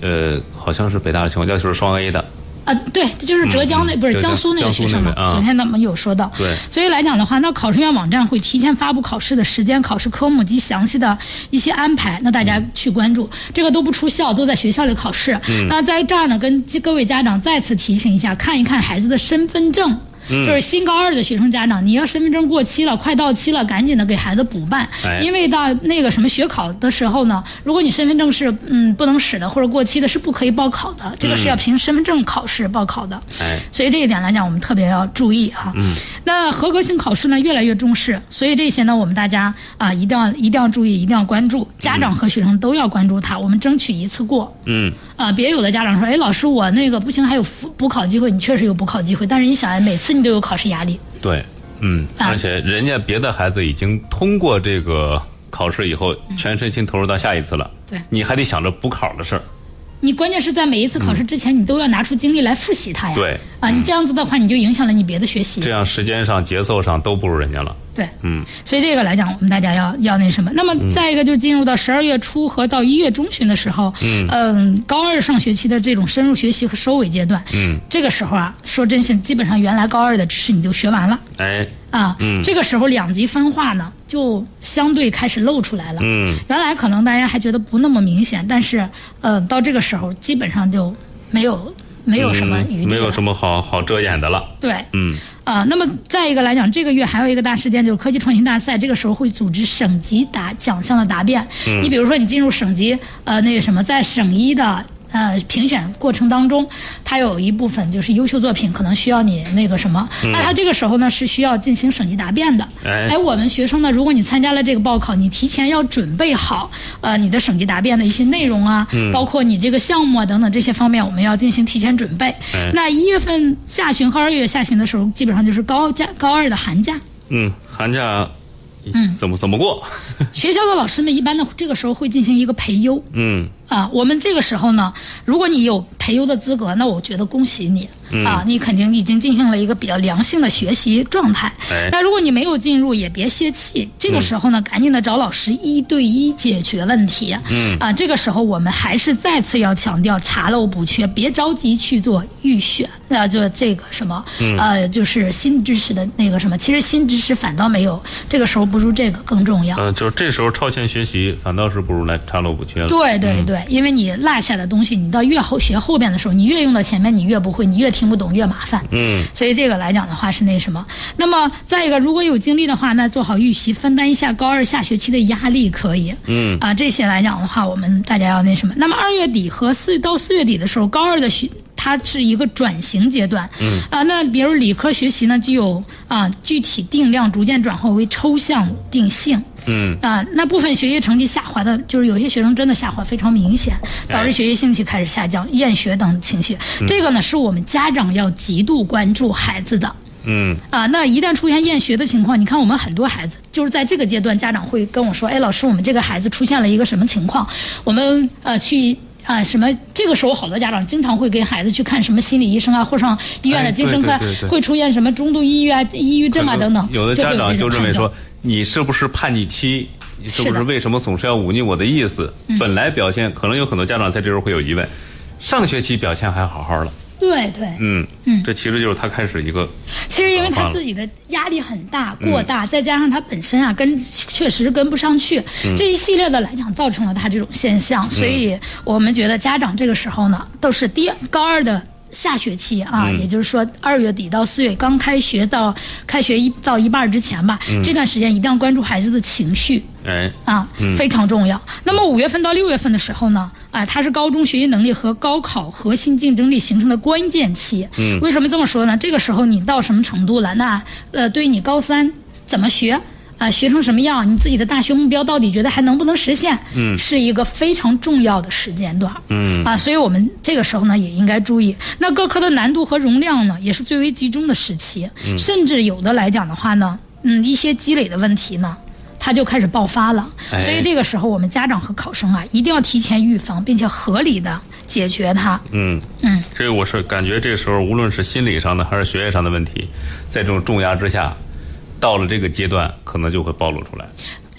[0.00, 2.24] 呃，好像是北大的情况要求是双 A 的。
[2.70, 6.30] 啊，对，这就是浙江那、不是江江苏那个学生嘛昨天咱们有说到。
[6.38, 11.18] 对所以来讲的话，那考试院网站会提前发布考试的时间、考试科目及详细的
[11.50, 13.28] 一些安排，那大家去关注。
[13.52, 15.36] 这个都不出校，都在学校里考试。
[15.68, 19.98] 那在这儿呢，跟各位家长再次提醒一下，看一看孩子的身份证。
[20.30, 33.20] 就是新高二的学生家长，你要身份证过期了，快到期了，赶紧的给孩子补办，哎因为到那个什么学考的时候呢，如果你身份证是嗯不能使的或者过期的，是不可以报考的，这个是要凭身份证考试报考的。
[33.40, 35.72] 哎，所以这一点来讲，我们特别要注意哈。
[35.76, 35.94] 嗯。
[36.24, 44.54] 那合格性考试呢，越来越重视，所以这些呢，我们大家啊，一定要一定要注意，一定要关注，家长和学生都要关注它，我们争取一次过。
[44.66, 50.98] 嗯，啊，别有的家长说，哎，老师，我那个不行，还有补补考机会，你确实有补考机会，但是你想，哎，每次你都有考试压力。
[51.20, 51.44] 对，
[51.80, 59.42] 嗯，啊而且人家别的孩子已经通过这个考试以后，全身心投入到下一次了，对你还得想着补考的事儿。
[60.00, 63.14] 你关键是在每一次考试之前，你都要拿出精力来复习它呀。
[63.14, 63.38] 对。
[63.60, 65.60] 啊，你这样子的话，你就影响了你别的学习。
[65.60, 67.76] 这样时间上、节奏上都不如人家了。
[67.94, 70.50] 对，嗯，所以这个来讲，我们大家要要那什么。
[70.54, 81.20] 那么再一个，就进入到十二月初和到一月中旬的时候，嗯高二上学期的这种深入学习和收尾阶段，嗯，这个时候啊，说真心，基本上原来高二的知识你就学完了。
[81.36, 88.88] 哎，啊，嗯这个时候两极分化呢，就相对开始露出来了，嗯，原来可能大家还觉得不那么明显，但是
[89.20, 90.94] 呃，到这个时候基本上就
[91.30, 91.74] 没有
[92.04, 94.44] 没有什么余地、嗯没有什么好好遮掩的了。
[94.60, 101.46] 对，嗯，啊、那么再一个来讲，这个月还有一个大事件就是科技创新大赛，这个时候会组织省级答奖项的答辩。
[101.66, 104.84] 嗯你比如说，你进入省级，呃，那个什么，在省一的。
[105.12, 106.66] 呃，评选过程当中，
[107.04, 112.66] 它有一部分就是优秀作品，可能需要你那个什么，那它这个时候呢是需要进行省级答辩的。
[112.84, 122.26] 哎我们学生呢，如果你参加了这个报考，你提前要准备好，呃，你的省级答辩的一些内容啊，包括你这个项目啊等等这些方面，我们要进行提前准备。
[122.52, 126.98] 哎那一月份下旬和二月下旬的时候，基本上就是高假高二的寒假，
[127.28, 128.28] 嗯，寒假，
[128.94, 129.82] 嗯怎么怎么过？
[130.32, 133.02] 学校的老师们一般呢这个时候会进行一个培优。
[133.12, 134.92] 嗯，啊，我们这个时候呢，
[135.24, 137.88] 如果你有培优的资格，那我觉得恭喜你、
[138.26, 141.50] 啊，你肯定已经进行了一个比较良性的学习状态。
[141.70, 147.36] 哎那如果你没有进入，也别泄气，这个时候呢，赶紧的找老师一对一解决问题。
[147.48, 152.90] 嗯啊，这个时候我们还是再次要强调查漏补缺，别着急去做预选。
[153.06, 154.24] 那就这个什么，
[154.58, 159.76] 呃，就是新知识的那个什么，其实新知识反倒没有，这个时候不如这个更重要。
[159.76, 162.88] 呃，就是这时候超前学习，反倒是不如来查漏补缺了。
[162.88, 168.84] 对对对，因为你落下的东西，你到越后学后边的时候，你越用到前面，你越不会，你越听不懂，越麻烦。
[168.90, 170.84] 嗯，所以这个来讲的话是那什么。
[171.16, 176.14] 那么再一个，如果有精力的话，那做好预习，分担一下高二下学期的压力可以。
[176.26, 178.74] 嗯啊，这些来讲的话，我们大家要那什么。
[178.76, 181.48] 那么二月底和四到四月底的时候，高二的学。
[181.82, 193.74] 它是一个转型阶段，嗯啊，那比如理科学习呢，具有啊具体定量逐渐转化为抽象定性，嗯啊，那部分学习成绩下滑的，就是有些学生真的下滑非常明显，
[194.08, 196.56] 导致学习兴趣开始下降、厌学等情绪。
[196.88, 199.94] 这个呢，是我们家长要极度关注孩子的。
[200.24, 207.46] 嗯啊，那一旦出现厌学的情况，你看我们很多孩子就是在这个阶段，家长会跟我说：“哎，老师，我们这个孩子出现了一个什么情况？
[207.84, 209.68] 我们呃去。”啊，什么？
[209.94, 216.88] 这个时候好多家长经常会给孩子去看什么心理医生啊，或上医院的哎精神科，对对对对会出现什么中度抑郁啊、抑郁症啊等等。
[216.90, 218.12] 有的家长就认为说
[218.42, 219.88] 你是不是叛逆期？
[220.22, 222.32] 你是不是为什么总是要忤逆我的意思？
[222.58, 224.86] 本来表现可能有很多家长在这时候会有疑问，
[225.38, 226.90] 上学期表现还好好的，
[227.20, 229.68] 对对，嗯嗯这其实就是他开始一个
[230.08, 235.40] 其实因为他自己的压力很大、过大，再加上他本身啊跟确实跟不上去，
[235.76, 238.10] 这一系列的来讲，造成了他这种现象。
[238.10, 241.80] 所以我们觉得家长这个时候呢，都是第高二的。
[242.12, 245.74] 下学期啊，也就是说二月底到四月刚开学到
[246.06, 249.84] 开学一到一半儿之前吧，这段时间一定要关注孩子的情绪。
[250.04, 251.60] 哎啊，非常重要。
[251.84, 257.86] 那么五月份到六月份的时候呢，啊，它是高中学习能力和高考核心竞争力形成的关键期。
[257.98, 258.96] 嗯，为什么这么说呢？
[258.96, 260.54] 这个时候你到什么程度了？
[260.54, 260.82] 那
[261.12, 262.10] 呃，对于你高三
[262.46, 262.98] 怎么学？
[263.40, 264.30] 啊，学成什么样？
[264.30, 266.56] 你自己的大学目标到底觉得还能不能实现？
[266.74, 269.10] 嗯，是一个非常重要的时间段。
[269.28, 271.74] 嗯啊，所以我们这个时候呢也应该注意。
[271.98, 275.08] 那各科的难度和容量呢，也是最为集中的时期。
[275.26, 278.76] 嗯，甚至有的来讲的话呢，嗯，一些积累的问题呢。
[279.22, 285.60] 它就开始爆发了，哎所以这个时候我们家长和考生啊，一定要提前预防，并且合理的解决它。
[285.72, 289.86] 嗯嗯，所以我是感觉这时候无论是心理上的还是学业上的问题，
[290.30, 291.36] 在这种重压之下，
[292.00, 294.04] 到了这个阶段可能就会暴露出来。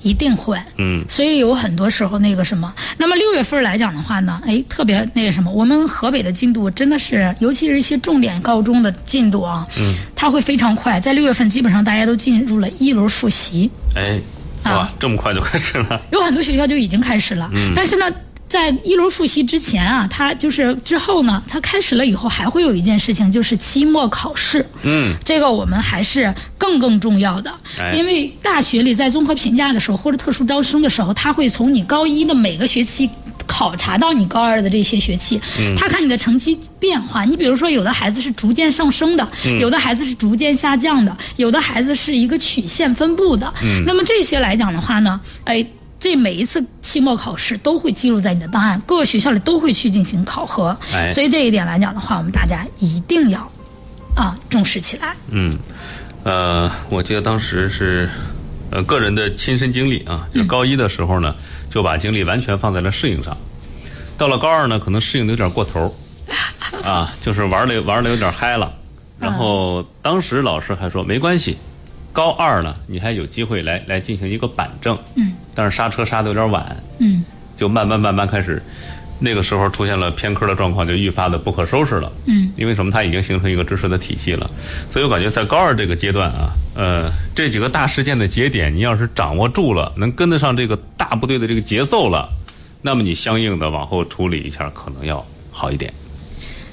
[0.03, 0.57] 一定会。
[0.77, 14.19] 嗯所以有很多时候那个什么，那么六月份来讲的话呢，哎，特别那个什么，我们河北的进度真的是，尤其是一些重点高中的进度啊，嗯，它会非常快，在六月份基本上大家都进入了一轮复习，哎，
[14.63, 16.01] 哇啊，这么快就开始了？
[16.11, 18.05] 有很多学校就已经开始了，但是呢。
[18.51, 24.65] 在一轮复习之前啊，他就是之后呢，他开始了以后还会有一件事情，就是期末考试。
[24.83, 33.09] 嗯，这个我们还是更更重要的，哎因为大学里在综合评价的时候或者特殊招生的时候，他会从你高一的每个学期。
[33.47, 35.39] 考察到你高二的这些学期，
[35.75, 37.25] 他看你的成绩变化。
[37.25, 39.27] 你比如说，有的孩子是逐渐上升的，
[39.59, 43.51] 有的孩子是逐渐下降的，有的孩子是一个曲线分布的。
[43.85, 45.65] 那么这些来讲的话呢，哎，
[46.01, 50.75] 这每一次期末考试都会记录在你的档案，各个学校里都会去进行考核。
[50.91, 53.39] 哎所以这一点来讲的话，我们大家一定要
[54.15, 55.15] 啊重视起来。
[55.29, 55.55] 嗯，
[56.23, 58.09] 呃，我记得当时是，
[58.71, 61.35] 呃，个人的亲身经历啊，就高一的时候呢，
[61.69, 63.37] 就把精力完全放在了适应上。
[64.17, 65.95] 到了高二呢，可能适应的有点过头，
[66.83, 68.73] 啊，就是玩的玩的有点嗨了。
[69.19, 71.59] 然后当时老师还说没关系，
[72.13, 77.23] 高二呢你还有机会来来进行一个板正，嗯，但是刹车刹的有点晚，嗯
[77.55, 78.61] 就慢慢慢慢开始，
[79.19, 82.11] 那个时候出现了偏科的状况，就愈发的不可收拾了。
[82.25, 82.91] 嗯，因为什么？
[82.91, 84.49] 它已经形成一个知识的体系了，
[84.89, 92.27] 所以我感觉在高二这个阶段啊，呃，这几个大事件的节点，你要是掌握住了，能跟得上这个大部队的这个节奏了，
[92.81, 95.93] 那么你相应的往后处理一下，可能要好一点。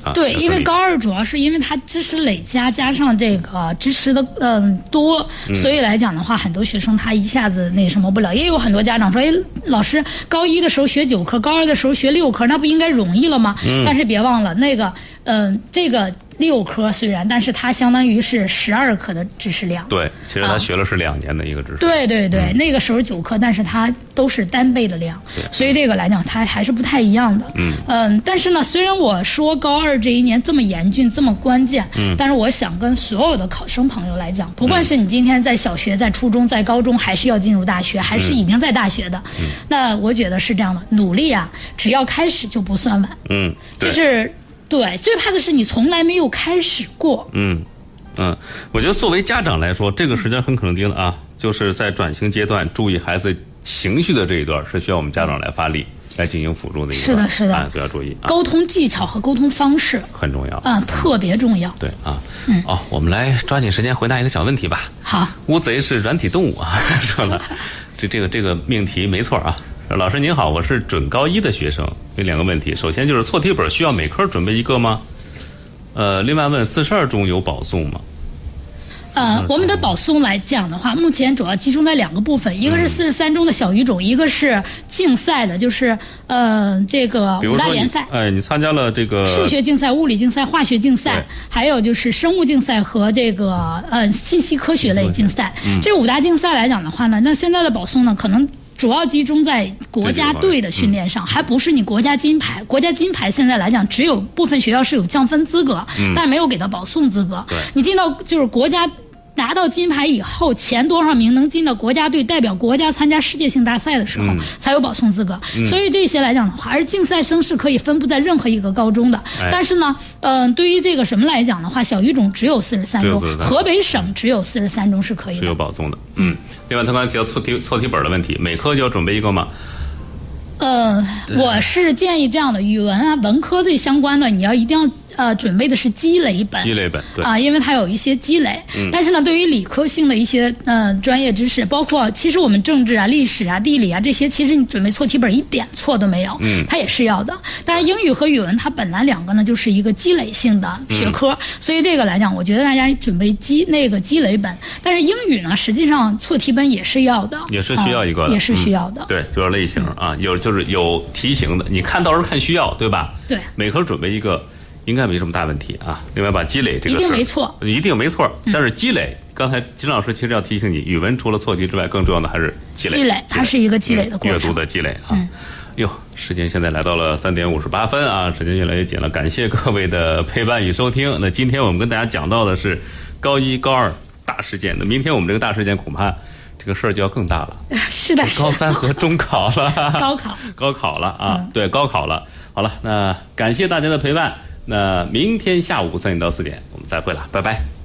[0.08, 8.34] 啊，对，因为高二主要是因为他知识累加，加上这个知识的嗯多，所以来讲的话，很多学生他一下子那什么不了。
[8.34, 9.32] 也有很多家长说，哎，
[9.66, 13.54] 老师高一的时候学九科，高二的时候学六科，那不应该容易了吗？
[13.84, 14.92] 但是别忘了那个
[15.28, 19.86] 嗯，这个六科虽然，但是它相当于是十二科的知识量。
[19.88, 20.58] 对，其实他啊。
[20.58, 21.78] 学了是两年的一个知识。
[21.78, 25.20] 对对对，那个时候九科，但是它都是单倍的量，
[25.52, 27.44] 所以这个来讲，它还是不太一样的。
[27.56, 27.74] 嗯。
[27.86, 39.46] 嗯但是呢，虽然我说高二这一年这么严峻、这么关键，嗯，但是我想跟所有的考生朋友来讲，不管是你今天在小学、在初中、在高中，还是要进入大学，还是已经在大学的，嗯。
[39.68, 43.10] 那我觉得是这样的，努力啊，只要开始就不算晚。
[43.30, 44.32] 嗯，就是
[44.68, 47.28] 对，最怕的是你从来没有开始过。
[47.32, 47.62] 嗯，
[48.16, 48.36] 嗯，
[48.72, 60.56] 我觉得作为家长来说，这个时间很肯定的啊，就是在转型阶段，注意孩子情绪的这一段，是需要我们家长来发力来进行辅助的一个是，的是的啊，所以要注意啊，沟通技巧和沟通方式很重要。
[60.58, 61.74] 啊，特别重要。
[61.78, 64.90] 对啊，嗯哦，我们来抓紧时间回答一个小问题吧。
[65.02, 67.40] 好，乌贼是软体动物啊， 说了，
[67.96, 69.56] 这这个这个命题没错啊。
[69.96, 72.76] 老师您好，我是准高一的学生，有两个问题。
[72.76, 75.00] 首先就是错题本需要每科准备一个吗？
[75.94, 77.98] 呃，另外问四十二中有保送吗？
[79.14, 88.06] 呃，我们的保送来讲的话，目前主要集中在两个部分，一个嗯是四十三中的小语种，一个是竞赛的，就是呃这个五大联赛。
[88.12, 95.52] 哎，你参加了这个数学竞赛、物理竞赛、化学竞赛，还有就是生物竞赛和这个呃信息科学类竞赛。
[95.64, 98.46] 嗯这五大竞赛来讲的话呢，那现在的保送呢，可能
[98.78, 102.62] 主要集中在国家队的训练上，还不是你国家金牌。
[102.64, 107.44] 国家金牌现在来讲，只有部分学校是有降分资格，但没有给到保送资格。
[107.48, 108.88] 对你进到就是国家。
[109.38, 114.26] 拿到金牌以后，前多少名能进到国家队代表国家参加世界性大赛的时候，
[114.58, 115.40] 才有保送资格。
[115.66, 119.18] 所以这些来讲的话，而竞赛生是可以分布在任何一个高中的。
[119.40, 125.54] 哎但是呢，嗯、对于这个什么来讲的话，小语种只有四十三中河北省只有四十三中是可以是有。
[125.54, 125.98] 保送的。
[126.16, 126.36] 嗯，
[126.68, 129.48] 另外他刚才提到错题错题本的问题，每科就要准备一个吗？
[130.58, 136.64] 呃，我是建议这样的，语文啊、文科这相关的，你要一定要呃准备的是积累本。
[136.64, 137.22] 积累本对。
[137.24, 138.58] 啊，因为它有一些积累。
[138.76, 146.34] 嗯但是呢，对于理科性的一些呃专业知识，包括其实我们政治啊、历史啊、地理啊这些，其实你准备错题本一点错都没有。
[146.40, 147.36] 嗯它也是要的。
[147.64, 154.56] 但是英语和语文它本来两个呢就是一个积累性的学科，嗯所以这个来讲，我觉得大家准备积那个积累本。
[154.82, 159.04] 但是英语呢，实际上错题本也是要的，也是需要一个也是需要的。
[159.08, 163.14] 对，主要类型啊，有就是有题型的，你看到时候看需要，对吧？
[163.26, 164.42] 对每科准备一个，
[164.88, 166.02] 应该没什么大问题啊。
[166.14, 168.30] 另外把积累这个一定没错，一定没错。
[168.46, 172.96] 但是积累，刚才金老师其实要提醒你，语文除了错题之外，更重要的还是积累。
[172.96, 175.14] 积累它是一个积累的过程嗯阅读的积累啊。
[175.76, 181.18] 哟，时间现在来到了三点五十八分啊，时间越来越紧了，感谢各位的陪伴与收听。
[181.20, 182.80] 那今天我们跟大家讲到的是
[183.20, 183.92] 高一、高二
[184.24, 186.12] 大事件，那明天我们这个大事件恐怕
[186.58, 187.56] 这个事儿就要更大了。
[187.90, 188.50] 是的，高。
[188.50, 189.70] 三和中考了，
[190.00, 191.46] 高考，高考了啊！
[191.52, 192.24] 对，高考了。
[192.54, 194.34] 好了，那感谢大家的陪伴。
[194.70, 197.77] 那明天下午三点到四点，我们再会了，拜拜。